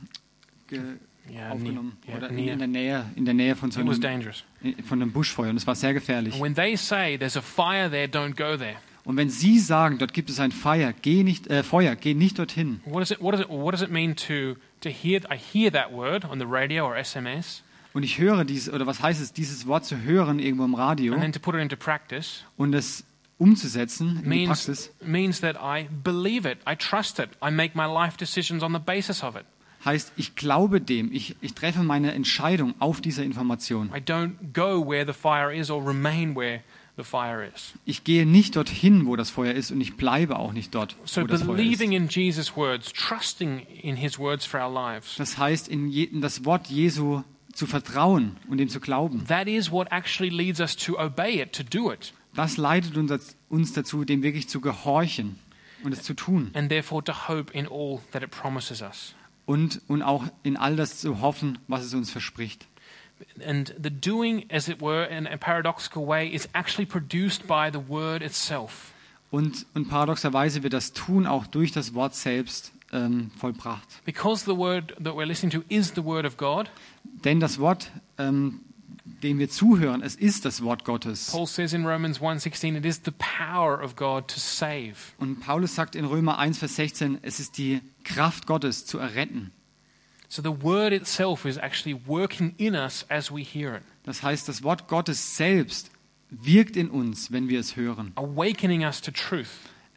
[1.30, 4.00] Yeah, aufgenommen near, oder yeah, in, in der Nähe, in der Nähe von so einem,
[4.00, 4.44] dangerous.
[4.84, 5.50] von einem Buschfeuer.
[5.50, 6.34] Und es war sehr gefährlich.
[6.34, 8.76] And when they say there's a fire there, don't go there.
[9.04, 12.38] Und wenn Sie sagen, dort gibt es ein Feuer, geh nicht, äh, Feuer, geh nicht
[12.38, 12.80] dorthin.
[12.84, 15.20] What does it, what does it, what does it mean to, to hear?
[15.30, 19.02] I hear that word on the radio or SMS, Und ich höre dieses, oder was
[19.02, 21.76] heißt es, dieses Wort zu hören irgendwo im Radio and then to put it into
[21.76, 23.04] practice und es
[23.40, 27.74] umzusetzen in die means, Praxis, means that I believe it, I trust it, I make
[27.76, 29.44] my life decisions on the basis of it.
[29.84, 33.90] heißt, ich glaube dem, ich, ich treffe meine Entscheidung auf dieser Information.
[33.96, 36.60] I don't go where the fire is or remain where
[36.98, 37.72] the fire is.
[37.86, 41.22] Ich gehe nicht dorthin, wo das Feuer ist und ich bleibe auch nicht dort, So
[41.22, 41.96] wo das Feuer believing ist.
[41.96, 46.20] in Jesus' words, trusting in his words for our lives, Das heißt, in, je, in
[46.20, 47.22] das Wort Jesu
[47.54, 51.54] zu vertrauen und ihm zu glauben, that is what actually leads us to obey it,
[51.54, 55.38] to do it, das leitet uns, uns dazu, dem wirklich zu gehorchen
[55.82, 59.14] und es zu tun and therefore to hope in all that it promises us.
[59.46, 62.66] und, und auch in all das zu hoffen, was es uns verspricht.
[63.46, 67.88] And the doing, as it were, in a paradoxical way, is actually produced by the
[67.88, 68.92] word itself.
[69.30, 74.04] Und, und paradoxerweise wird das Tun auch durch das Wort selbst ähm, vollbracht.
[74.04, 76.70] Because the word that we're listening to is the word of God,
[77.24, 78.60] Denn das Wort, ähm,
[79.22, 81.30] dem wir zuhören, es ist das Wort Gottes.
[81.30, 84.94] Paul says in Romans 1:16, it is the power of God to save.
[85.18, 89.52] Und Paulus sagt in Römer 1, Vers 16, es ist die Kraft Gottes zu erretten.
[90.28, 94.48] So the word itself is actually working in us as we hear it, Das heißt,
[94.48, 95.90] das Wort Gottes selbst
[96.30, 98.12] wirkt in uns, wenn wir es hören.
[98.14, 99.48] awakening us to truth.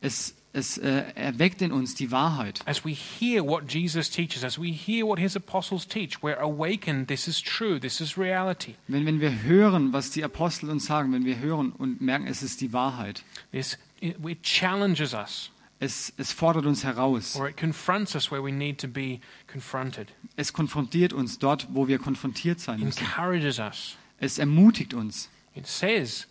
[0.01, 2.61] Es, es äh, erweckt in uns die Wahrheit.
[2.65, 7.07] As we hear what Jesus teaches, as we hear what his apostles teach, we're awakened.
[7.07, 7.79] This is true.
[7.79, 8.75] This is reality.
[8.87, 12.43] Wenn, wenn wir hören, was die Apostel uns sagen, wenn wir hören und merken, es
[12.43, 15.49] ist die Wahrheit, This it, it challenges us,
[15.79, 20.09] es, es fordert uns heraus, or it confronts us where we need to be confronted.
[20.35, 22.99] es konfrontiert uns dort, wo wir konfrontiert sein müssen.
[22.99, 23.97] Encourages us.
[24.19, 25.29] Es ermutigt uns.
[25.55, 26.27] It says,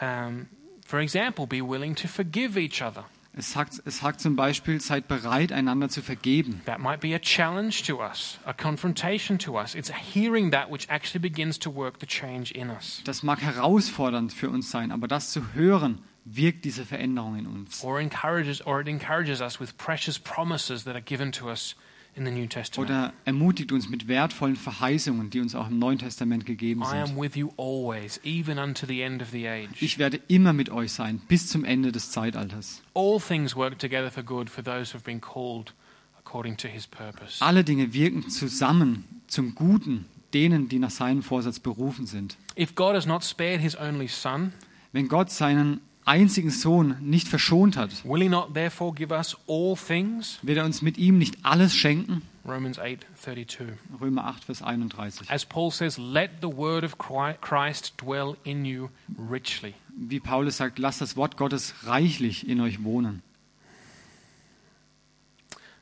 [0.00, 0.48] um,
[0.84, 3.04] for example, be willing to forgive each other.
[3.36, 6.62] Es sagt, es sagt zum Beispiel, seid bereit, einander zu vergeben.
[6.66, 9.74] That might be a challenge to us, a confrontation to us.
[9.74, 13.02] It's hearing that which actually begins to work the change in us.
[13.04, 17.82] Das mag herausfordernd für uns sein, aber das zu hören, wirkt diese Veränderung in uns.
[17.82, 21.76] Or encourages or it encourages us with precious promises that are given to us
[22.16, 22.90] in the New Testament.
[22.90, 27.06] oder ermutigt uns mit wertvollen Verheißungen, die uns auch im Neuen Testament gegeben I am
[27.08, 27.20] sind.
[27.20, 29.80] with you always, even unto the end of the age.
[29.80, 32.82] Ich werde immer mit euch sein, bis zum Ende des Zeitalters.
[32.94, 35.74] All things work together for good for those who have been called
[36.18, 37.42] according to his purpose.
[37.44, 42.36] Alle Dinge wirken zusammen zum Guten denen, die nach seinem Vorsatz berufen sind.
[42.58, 44.52] If God has not spared his only son,
[44.92, 49.76] Wenn Gott seinen einzigen Sohn nicht verschont hat, will he not therefore give us all
[49.76, 50.38] things?
[50.42, 52.22] wird er uns mit ihm nicht alles schenken?
[52.46, 53.78] Romans 8:32.
[54.00, 55.30] Römer 8, Vers 31.
[55.30, 58.90] As Paul says, let the word of Chri- Christ dwell in you
[59.30, 59.72] richly.
[59.96, 63.22] Wie Paulus sagt, lasst das Wort Gottes reichlich in euch wohnen.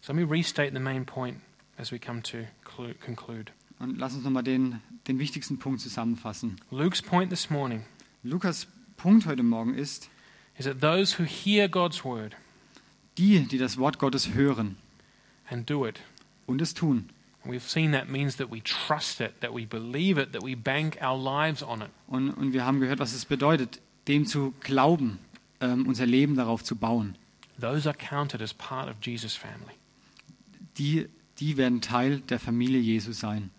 [0.01, 1.39] So let me restate the main point
[1.79, 3.53] as we come to clu- conclude.
[3.79, 6.57] Und lass uns nochmal den, den wichtigsten Punkt zusammenfassen.
[6.71, 7.83] Luke's point this morning
[8.23, 8.69] Lukas
[9.03, 10.09] Punkt heute Morgen ist,
[10.57, 12.37] is that those who hear God's word
[13.19, 14.77] die, die das Wort Gottes hören
[15.51, 15.99] and do it,
[16.47, 17.09] und es tun.
[17.43, 20.55] and we've seen that means that we trust it, that we believe it, that we
[20.55, 21.91] bank our lives on it.
[22.07, 25.19] Und, und wir haben gehört, was es bedeutet, dem zu glauben,
[25.61, 27.17] ähm, unser Leben darauf zu bauen.
[27.61, 29.75] Those are counted as part of Jesus' family.
[30.79, 31.09] Die,
[31.41, 33.51] die werden Teil der Familie Jesu sein.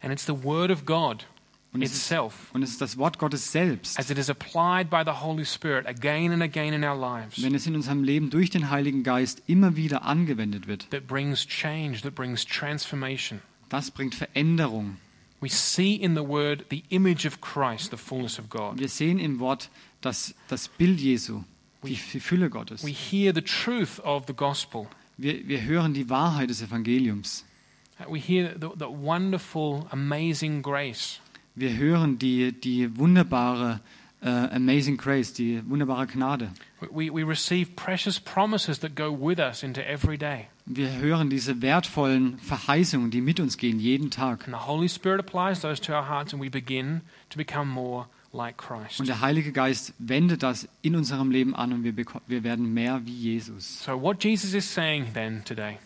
[0.00, 1.26] And it's the word of God
[1.70, 2.12] Und es, ist,
[2.54, 5.86] und es ist das Wort Gottes selbst, as it is applied by the Holy Spirit
[5.86, 9.42] again and again in our lives, wenn es in unserem Leben durch den Heiligen Geist
[9.46, 10.90] immer wieder angewendet wird.
[10.90, 13.40] that brings change, that brings transformation.
[13.68, 14.96] Das bringt Veränderung.
[15.40, 18.78] We see in the word the image of Christ, the fullness of God.
[18.78, 21.42] Wir sehen im Wort das, das Bild Jesu,
[21.84, 22.82] die, die Fülle Gottes.
[22.82, 24.88] We hear the truth of the gospel.
[25.18, 27.44] Wir, wir hören die Wahrheit des Evangeliums.
[28.08, 31.20] We hear the, the wonderful, amazing grace.
[31.58, 33.80] Wir hören die, die wunderbare
[34.22, 36.50] äh, Amazing Grace, die wunderbare Gnade.
[36.92, 40.46] We, we receive precious promises that go with us into every day.
[40.66, 44.46] Wir hören diese wertvollen Verheißungen, die mit uns gehen, jeden Tag.
[44.46, 47.00] And the Holy Spirit applies those to our hearts, and we begin
[47.30, 49.00] to become more like Christ.
[49.00, 53.00] Und der Heilige Geist wendet das in unserem Leben an und wir, wir werden mehr
[53.04, 53.82] wie Jesus.
[53.82, 55.78] So, what Jesus is saying then today,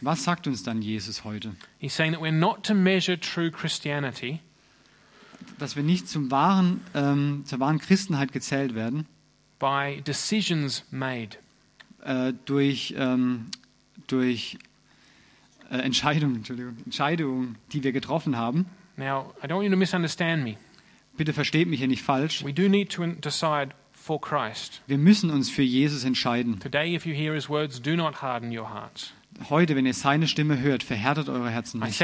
[0.00, 1.54] Was sagt uns dann Jesus heute?
[1.78, 4.40] he's saying that we're not to measure true Christianity
[5.58, 9.06] Dass wir nicht zum wahren, ähm, zur wahren Christenheit gezählt werden
[9.60, 11.36] by decisions made,
[12.02, 13.46] äh, durch, ähm,
[14.08, 14.58] durch
[15.70, 16.42] äh, Entscheidungen,
[16.84, 18.66] Entscheidungen, die wir getroffen haben.
[18.96, 20.56] Now, I don't want you to misunderstand me.
[21.16, 22.44] Bitte versteht mich hier nicht falsch.
[22.44, 24.82] We do need to decide for Christ.
[24.86, 26.58] Wir müssen uns für Jesus entscheiden.
[26.58, 29.12] Today, if you hear his words, do not harden your hearts.
[29.48, 32.00] Heute, wenn ihr seine Stimme hört, verhärtet eure Herzen I nicht.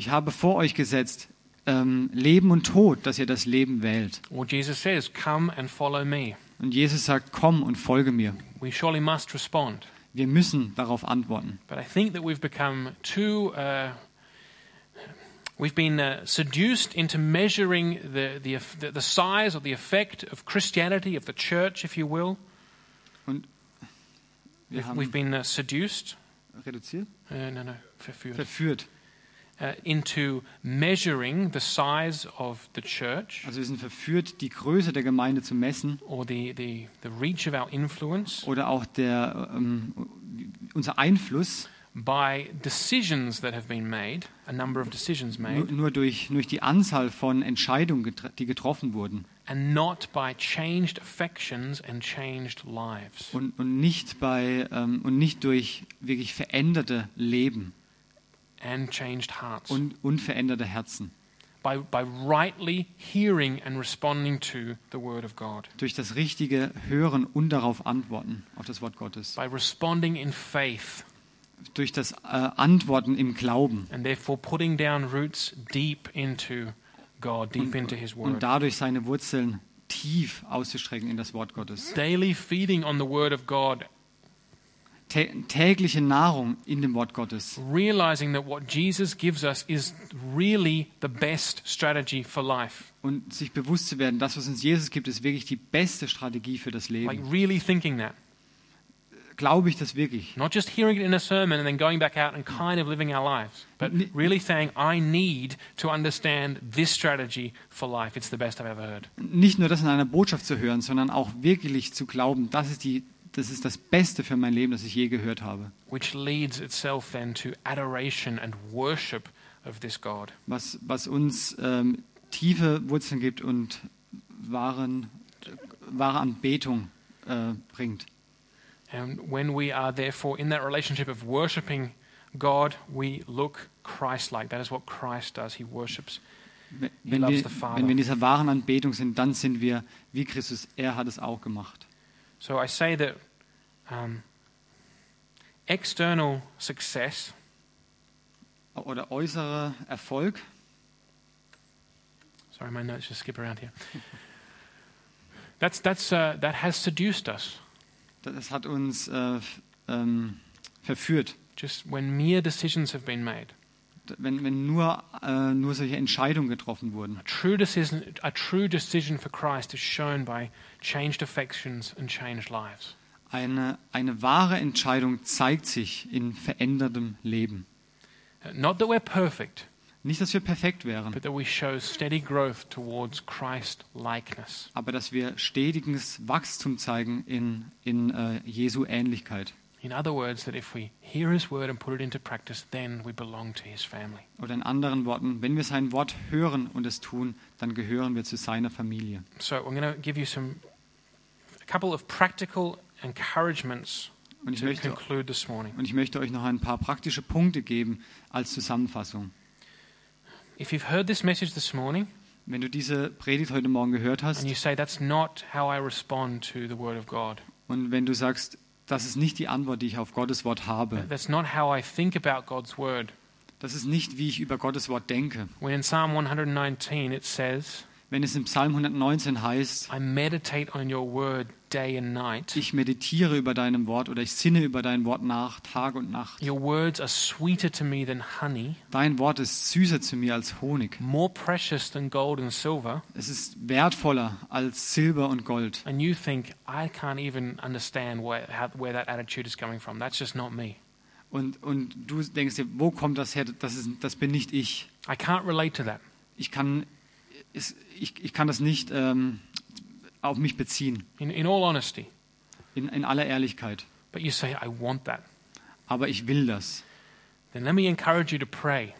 [0.00, 1.28] Ich habe vor euch gesetzt
[1.66, 4.22] ähm, Leben und Tod, dass ihr das Leben wählt.
[4.30, 6.36] Or Jesus says, come and follow me.
[6.58, 8.34] Und Jesus sagt, komm und folge mir.
[8.60, 9.86] We surely must respond.
[10.14, 11.58] Wir müssen darauf antworten.
[11.68, 13.52] But I think that we've become too.
[13.54, 13.90] Uh,
[15.58, 20.46] we've been uh, seduced into measuring the, the, the, the size or the effect of
[20.46, 22.38] Christianity, of the church, if you will.
[23.26, 23.46] Und
[24.70, 26.16] wir We've, haben we've been uh, seduced.
[26.64, 28.36] reduziert, Uh, no, no, verführt.
[28.36, 28.86] verführt.
[29.60, 35.02] Uh, into measuring the size of the church Also wir sind verführt, die Größe der
[35.02, 39.92] Gemeinde zu messen or the, the, the reach of our influence oder auch der, ähm,
[40.72, 45.90] unser Einfluss by decisions that have been made, a number of decisions nur, made, nur
[45.90, 51.82] durch, durch die Anzahl von Entscheidungen, getre- die getroffen wurden and not by changed affections
[51.82, 53.28] and changed lives.
[53.32, 57.72] und, und, nicht, bei, ähm, und nicht durch wirklich veränderte Leben
[58.60, 61.10] and changed hearts und unveränderte Herzen.
[61.62, 67.24] by, by rightly hearing and responding to the Word of God, Durch das richtige Hören
[67.24, 69.34] und darauf antworten, auf das Wort Gottes.
[69.34, 71.04] by responding in faith
[71.74, 72.16] Durch das äh,
[72.56, 73.86] Antworten im Glauben.
[73.90, 76.72] and therefore putting down roots deep into
[77.20, 78.42] God, deep into His und Word.
[78.42, 81.92] dadurch seine Wurzeln tief auszustrecken in das Wort Gottes.
[81.92, 83.84] Daily feeding on the Word of God,
[85.10, 87.60] tägliche Nahrung in dem Wort Gottes.
[87.70, 89.94] realizing that what Jesus gives us is
[90.34, 92.84] really the best strategy for life.
[93.02, 96.58] Und sich bewusst zu werden, das, was uns Jesus gibt, ist wirklich die beste Strategie
[96.58, 97.30] für das Like Leben.
[97.30, 98.14] really thinking that.
[99.36, 100.36] Glaube ich das wirklich?
[100.36, 102.86] Not just hearing it in a sermon and then going back out and kind of
[102.86, 108.18] living our lives, but really saying, I need to understand this strategy for life.
[108.18, 109.08] It's the best I've ever heard.
[109.16, 112.84] Nicht nur das in einer Botschaft zu hören, sondern auch wirklich zu glauben, das ist,
[112.84, 113.02] die,
[113.32, 115.70] das ist das Beste für mein Leben, das ich je gehört habe.
[115.90, 119.28] which leads itself then to adoration and worship
[119.64, 120.32] of this God.
[120.46, 123.80] Was, was uns ähm, tiefe Wurzeln gibt und
[124.42, 125.08] wahren,
[125.86, 126.90] wahre Anbetung
[127.26, 128.06] äh, bringt.
[128.92, 131.92] And when we are therefore in that relationship of worshiping
[132.38, 134.50] God, we look Christ like.
[134.50, 135.54] That is what Christ does.
[135.54, 136.20] He worships.
[136.80, 137.76] He wenn loves wir, the Father.
[137.78, 140.68] wenn wir in dieser wahren Anbetung sind, dann sind wir wie Christus.
[140.76, 141.86] Er hat es auch gemacht.
[142.40, 143.16] So I say that
[143.90, 144.24] um,
[145.68, 147.32] external success
[148.74, 150.40] Oder äußerer Erfolg,
[152.56, 153.72] Sorry, my notes just skip around here.
[155.60, 157.58] That's, that's, uh, that has seduced us.
[158.22, 159.40] das hat uns äh,
[159.88, 160.40] ähm,
[160.82, 161.34] verführt.
[161.54, 163.52] Just when mere decisions have been made.
[164.18, 167.18] Wenn, wenn nur, äh, nur solche Entscheidungen getroffen wurden.
[167.18, 170.50] A true, decision, a true decision for Christ is shown by
[170.80, 172.96] changed affections and changed lives.
[173.30, 177.66] Eine, eine wahre Entscheidung zeigt sich in verändertem Leben.
[178.54, 179.66] Not that we're perfect,
[180.02, 184.70] Nicht, dass wir perfekt wären, but that we show steady growth towards Christ likeness.
[184.72, 189.52] aber dass wir stetiges Wachstum zeigen in, in äh, Jesu Ähnlichkeit.
[189.82, 193.02] In other words, that if we hear His word and put it into practice, then
[193.04, 194.20] we belong to His family.
[194.42, 198.24] Oder in anderen Worten, wenn wir sein Wort hören und es tun, dann gehören wir
[198.24, 199.22] zu seiner Familie.
[199.38, 200.56] So I'm going to give you some,
[201.62, 204.10] a couple of practical encouragements
[204.44, 205.72] Und ich, to möchte, conclude this morning.
[205.78, 209.30] und ich möchte euch noch ein paar praktische Punkte geben als Zusammenfassung.
[210.60, 212.06] If you've heard this message this morning
[212.44, 215.78] Wenn du diese Predigt heute Morgen gehört hast and you say that's not how I
[215.78, 218.58] respond to the Word of God, und wenn du sagst,
[218.90, 221.82] das ist nicht die Antwort, die ich auf Gottes Wort habe, that's not how I
[221.82, 223.12] think about God's Word.
[223.60, 225.48] das ist nicht, wie ich über Gottes Wort denke.
[225.60, 230.92] When in Psalm 119 it says, Wenn es im Psalm 119 heißt, I meditate on
[230.92, 232.56] your word day and night.
[232.56, 236.42] ich meditiere über deinem Wort oder ich sinne über dein Wort nach, Tag und Nacht.
[236.42, 240.60] Your words are sweeter to me than honey, Dein Wort ist süßer zu mir als
[240.60, 241.00] Honig.
[241.00, 243.02] more precious than gold and silver.
[243.14, 245.82] Es ist wertvoller als Silber und Gold.
[245.84, 249.98] And you think, I can't even understand where, where that attitude is coming from.
[249.98, 250.76] That's just not me.
[251.30, 253.44] Und, und du denkst dir, wo kommt das her?
[253.44, 254.88] Das, ist, das bin nicht ich.
[255.08, 256.00] I can't relate to that.
[256.36, 256.86] Ich kann,
[257.52, 257.74] ich,
[258.20, 259.38] ich kann das nicht ähm,
[260.22, 262.06] auf mich beziehen, In, in all honesty.
[262.74, 263.84] in, in aller Ehrlichkeit.
[264.12, 265.22] But you say, I want that.
[265.86, 266.82] Aber ich will das.
[267.52, 268.94] Then let me encourage you to pray.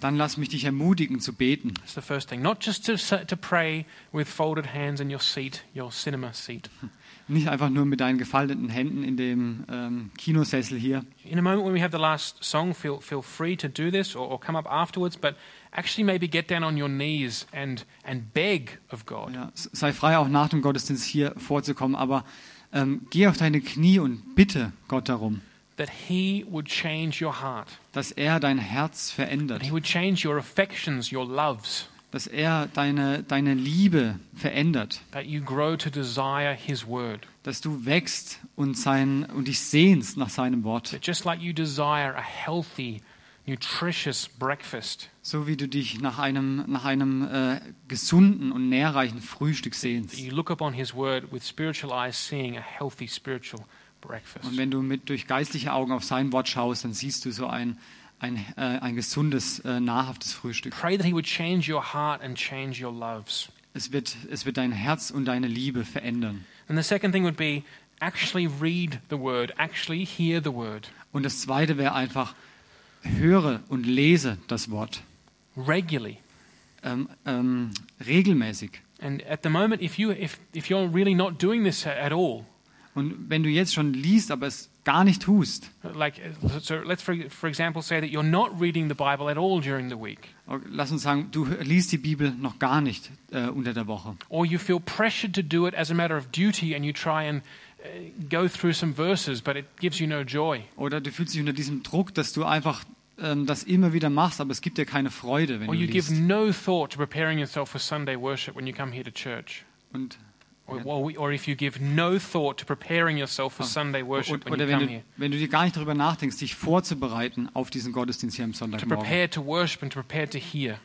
[0.00, 1.74] Dann lass mich dich ermutigen zu beten.
[1.74, 2.40] That's the first thing.
[2.42, 6.70] Not just to, to pray with folded hands in your seat, your cinema seat.
[7.28, 11.04] Nicht einfach nur mit deinen gefalteten Händen in dem ähm, Kinosessel hier.
[11.24, 14.16] In a moment when we have the last song, feel, feel free to do this
[14.16, 15.34] or, or come up afterwards, but
[15.72, 19.34] actually maybe get down on your knees and, and beg of God.
[19.34, 22.24] Ja, sei frei, auch nach dem Gottesdienst hier vorzukommen, aber
[22.72, 25.42] ähm, geh auf deine Knie und bitte Gott darum,
[25.76, 30.26] That He would change your heart, dass er dein Herz that verändert, He would change
[30.26, 36.54] your affections, your loves, dass er deine, deine Liebe verändert, that you grow to desire
[36.54, 37.26] His word.
[37.42, 41.52] dass du wächst und, sein, und dich sehnst nach seinem Wort, That just like you
[41.52, 43.02] desire a healthy,
[43.46, 49.72] nutritious breakfast, so wie du dich nach einem, nach einem äh, gesunden und nährreichen Frühstück
[49.72, 50.18] that sehnst.
[50.18, 53.64] you look upon His word with spiritual eyes, seeing a healthy spiritual
[54.00, 54.44] breakfast.
[54.44, 57.46] Und wenn du mit durch geistliche Augen auf sein Wort schaust, dann siehst du so
[57.46, 57.78] ein,
[58.20, 60.74] ein, äh, ein gesundes, äh, nahrhaftes Frühstück.
[60.74, 63.48] Pray that He would change your heart and change your loves.
[63.74, 66.44] Es wird, es wird dein Herz und deine Liebe verändern.
[66.68, 67.62] And the second thing would be
[68.00, 72.34] actually read the word, actually hear the word Und das Zweite wäre einfach,
[73.02, 75.02] höre und lese das Wort
[75.56, 76.18] regularly.
[76.82, 77.70] ähm, ähm,
[78.04, 78.82] regelmäßig.
[79.00, 82.44] And at the moment, if, you, if, if you're really not doing this at all,
[82.94, 86.14] Und wenn du jetzt schon liest, aber es gar nicht tust, like,
[86.62, 89.90] so let's for, for example say that you're not reading the Bible at all during
[89.90, 90.34] the week,
[90.70, 94.16] lass uns sagen, du liest die Bibel noch gar nicht äh, unter der Woche.
[94.30, 97.28] or you feel pressured to do it as a matter of duty and you try
[97.28, 97.42] and
[97.84, 97.88] uh,
[98.30, 100.62] go through some verses, but it gives you no joy.
[100.76, 102.82] Oder du fühlst dich unter diesem Druck, dass du einfach
[103.20, 105.86] ähm, das immer wieder machst, aber es gibt dir keine Freude, wenn Or du you
[105.88, 109.64] give no thought to preparing yourself for Sunday worship when you come here to church.
[109.92, 110.16] Und,
[110.68, 110.84] When
[114.52, 118.36] oder wenn du, wenn du dir gar nicht darüber nachdenkst, dich vorzubereiten auf diesen Gottesdienst
[118.36, 119.30] hier am Sonntagmorgen.
[119.30, 119.44] to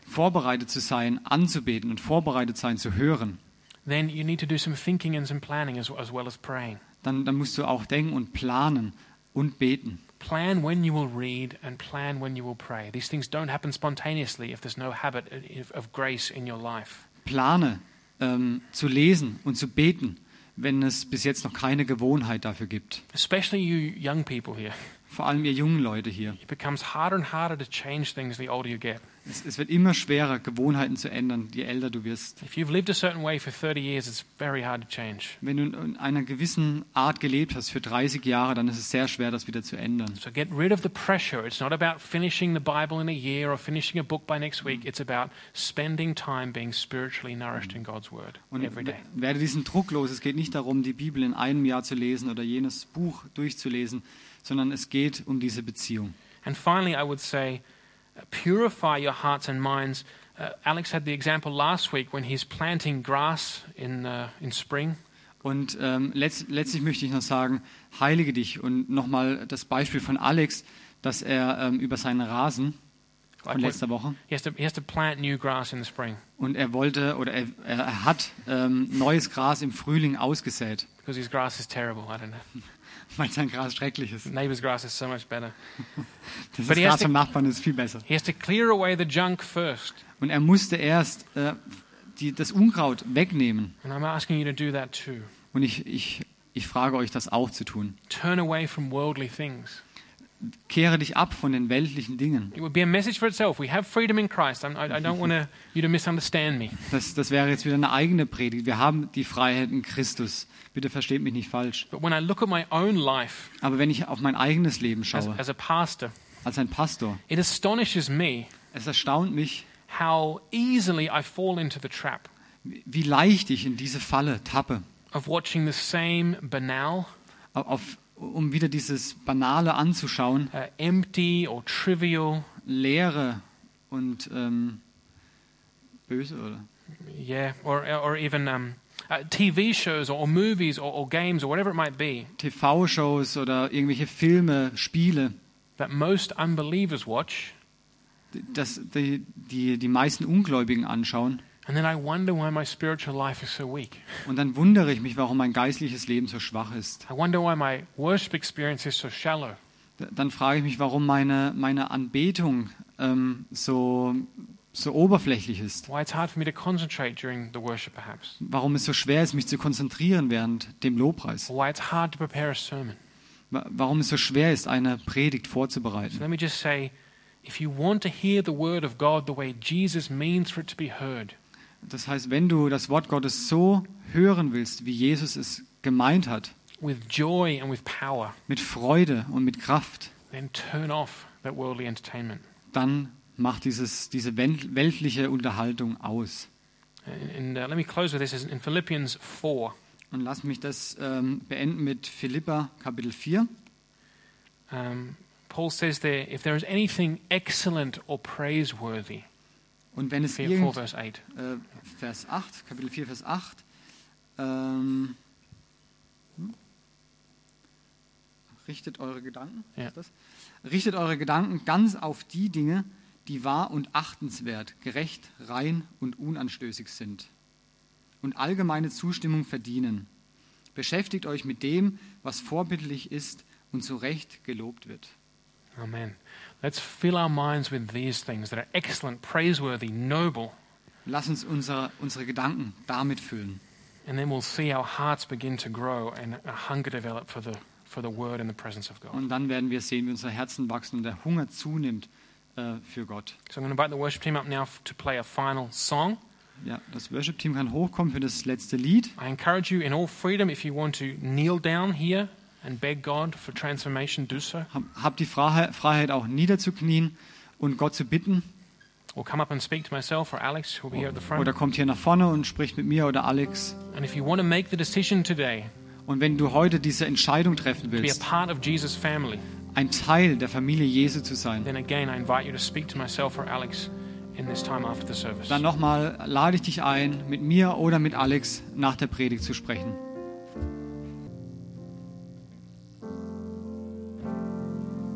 [0.08, 3.40] Vorbereitet zu sein, anzubeten und vorbereitet sein zu hören.
[3.86, 6.80] then you need to do some thinking and some planning as, as well as praying.
[7.04, 8.94] Dann, dann musst du auch denken und planen
[9.34, 10.00] und beten.
[10.20, 12.90] Plan when you will read and plan when you will pray.
[12.92, 15.26] These things don't happen spontaneously if there's no habit
[15.74, 17.10] of grace in your life.
[17.26, 17.80] Plane
[18.20, 20.18] ähm, zu lesen und zu beten,
[20.56, 23.02] wenn es bis jetzt noch keine Gewohnheit dafür gibt.
[23.14, 24.74] Especially you young people here.
[25.08, 26.34] vor allem ihr jungen Leute hier.
[26.42, 29.00] It becomes harder and harder to change things the older you get.
[29.26, 32.42] Es, es wird immer schwerer, Gewohnheiten zu ändern, je älter du wirst.
[32.44, 35.38] If you've lived a certain way for 30 years, it's very hard to change.
[35.40, 39.08] Wenn du in einer gewissen Art gelebt hast für 30 Jahre, dann ist es sehr
[39.08, 40.14] schwer, das wieder zu ändern.
[40.16, 41.46] So get rid of the pressure.
[41.48, 44.66] It's not about finishing the Bible in a year or finishing a book by next
[44.66, 44.84] week.
[44.84, 48.96] It's about spending time being spiritually nourished in God's Word Und every day.
[49.16, 50.12] werde diesen Druck los.
[50.12, 54.04] Es geht nicht darum, die Bibel in einem Jahr zu lesen oder jenes Buch durchzulesen,
[54.44, 56.14] sondern es geht um diese Beziehung.
[56.44, 57.62] And finally, I would say,
[58.32, 60.06] purify your hearts and minds.
[60.40, 64.98] Uh, Alex had the example last week when he's planting grass in, uh, in spring.
[65.44, 67.62] Und ähm, letzt, letztlich möchte ich noch sagen,
[68.00, 68.64] heilige dich.
[68.64, 70.64] Und nochmal das Beispiel von Alex,
[71.02, 72.76] dass er ähm, über seinen Rasen
[73.44, 76.16] von letzter Woche he, has to, he has to plant new grass in the spring
[76.38, 81.30] und er wollte oder er, er hat ähm, neues Gras im Frühling ausgesät, because his
[81.30, 82.04] grass is terrible.
[82.04, 82.62] I don't know.
[83.18, 84.26] weil sein Gras schrecklich ist.
[84.28, 85.52] Neighbor's grass is so much better.
[86.58, 88.00] Das But he has Gras to- vom Nachbarn ist viel besser.
[88.06, 89.94] He has to clear away the junk first.
[90.20, 91.54] Und er musste erst äh,
[92.20, 93.74] die, das Unkraut wegnehmen.
[93.84, 95.22] And I'm asking you to do that too.
[95.54, 96.22] Und ich, ich,
[96.54, 97.96] ich frage euch, das auch zu tun.
[98.10, 99.82] Turn away from worldly things.
[100.68, 102.52] Kehre dich ab von den weltlichen Dingen.
[102.56, 103.60] It would be a message for itself.
[103.60, 104.64] We have freedom in Christ.
[104.64, 106.70] I'm, I, I don't want to, you to misunderstand me.
[106.92, 108.66] Das, das wäre jetzt wieder eine eigene Predigt.
[108.66, 110.48] Wir haben die Freiheit in Christus.
[110.74, 111.88] Bitte versteht mich nicht falsch.
[111.92, 115.02] But when I look at my own life Aber wenn ich auf mein eigenes Leben
[115.02, 116.12] as, schaue, as a pastor,
[116.44, 119.66] als ein Pastor, it astonishes me es erstaunt mich,
[120.00, 122.28] how easily I fall into the trap
[122.64, 124.82] wie leicht ich in diese Falle tappe,
[125.14, 127.06] of watching the same banal,
[127.54, 133.42] auf, um wieder dieses Banale anzuschauen, uh, empty or trivial, Leere
[133.90, 134.82] und ähm,
[136.08, 136.64] böse, oder?
[137.18, 138.76] yeah, or, or even um,
[139.10, 143.72] uh, TV shows or, movies or, or games or whatever it might be TV-Shows oder
[143.72, 145.34] irgendwelche Filme, Spiele,
[145.78, 147.54] that most unbelievers watch.
[148.54, 151.42] das die, die, die meisten Ungläubigen anschauen.
[151.66, 153.98] And then I wonder why my spiritual life is so weak.
[154.28, 157.08] Und dann wundere ich mich, warum mein geistliches Leben so schwach ist.
[157.10, 159.52] I wonder why my worship experience is so shallow.
[160.00, 164.14] D- Dann frage ich mich, warum meine, meine Anbetung ähm, so,
[164.74, 165.88] so oberflächlich ist.
[165.88, 168.36] Why it's hard for me to concentrate during the worship, perhaps.
[168.42, 171.50] Warum es so schwer ist, mich zu konzentrieren während dem Lobpreis.
[171.50, 172.98] Or why it's hard to prepare a sermon.
[173.52, 176.20] Wa- Warum es so schwer ist, eine Predigt So vorzubereiten.
[176.20, 176.92] let me just say
[177.44, 180.68] if you want to hear the word of God the way Jesus means for it
[180.70, 181.36] to be heard,
[181.90, 186.54] Das heißt, wenn du das Wort Gottes so hören willst, wie Jesus es gemeint hat,
[186.82, 191.86] with joy and with power, mit Freude und mit Kraft, then turn off that worldly
[191.86, 192.42] entertainment.
[192.74, 196.48] dann mach dieses, diese wel- weltliche Unterhaltung aus.
[197.06, 199.74] And, and uh, let me close with this in Philippians 4.
[200.12, 203.48] Und lass mich das ähm, beenden mit Philippa Kapitel 4.
[204.72, 205.16] Um,
[205.50, 209.24] Paul says there, if there is anything excellent or praiseworthy,
[209.96, 211.22] Und wenn es 4, irgend, verse 8.
[211.38, 211.58] äh,
[211.98, 213.64] Vers 8, Kapitel 4, Vers 8,
[214.40, 215.16] ähm,
[216.38, 216.54] hm?
[218.68, 219.92] richtet eure Gedanken, Ja.
[220.64, 222.86] richtet eure Gedanken ganz auf die Dinge,
[223.28, 227.30] die wahr und achtenswert, gerecht, rein und unanstößig sind
[228.22, 230.08] und allgemeine Zustimmung verdienen.
[230.74, 235.08] Beschäftigt euch mit dem, was vorbildlich ist und zu Recht gelobt wird.
[235.78, 236.16] Amen.
[236.64, 240.54] Let's fill our minds with these things that are excellent, praiseworthy, noble,
[241.06, 243.60] Lass uns unsere, unsere Gedanken damit füllen.
[244.08, 247.54] and then we'll see our hearts begin to grow and a hunger develop for the,
[247.84, 249.14] for the word and the presence of God.
[249.14, 252.08] Und dann werden wir sehen, wie unsere Herzen wachsen und der Hunger zunimmt
[252.56, 253.36] äh, für Gott.
[253.52, 256.18] So I'm going to invite the worship team up now to play a final song.
[256.66, 259.08] Ja, das Worship-Team kann hochkommen für das letzte Lied.
[259.22, 262.30] I encourage you in all freedom, if you want to kneel down here
[262.64, 264.60] and beg God for transformation, do so.
[264.74, 267.18] Hab- Habt die Freiheit, Freiheit auch niederzuknien
[267.58, 268.44] und Gott zu bitten.
[269.16, 271.40] Or come up and speak to myself or Alex, who'll be here at the front.
[271.42, 273.76] Oder kommt hier nach vorne und spricht mit mir oder Alex.
[273.96, 275.66] And if you want to make the decision today
[276.08, 279.38] Und wenn du heute diese Entscheidung treffen to be a willst, part of Jesus' family,
[279.76, 282.98] ein Teil der Familie Jesu zu sein, then again I invite you to speak to
[282.98, 283.90] myself or Alex
[284.36, 285.48] in this time after the service.
[285.48, 289.54] dann nochmal lade ich dich ein, mit mir oder mit Alex nach der Predigt zu
[289.54, 289.94] sprechen.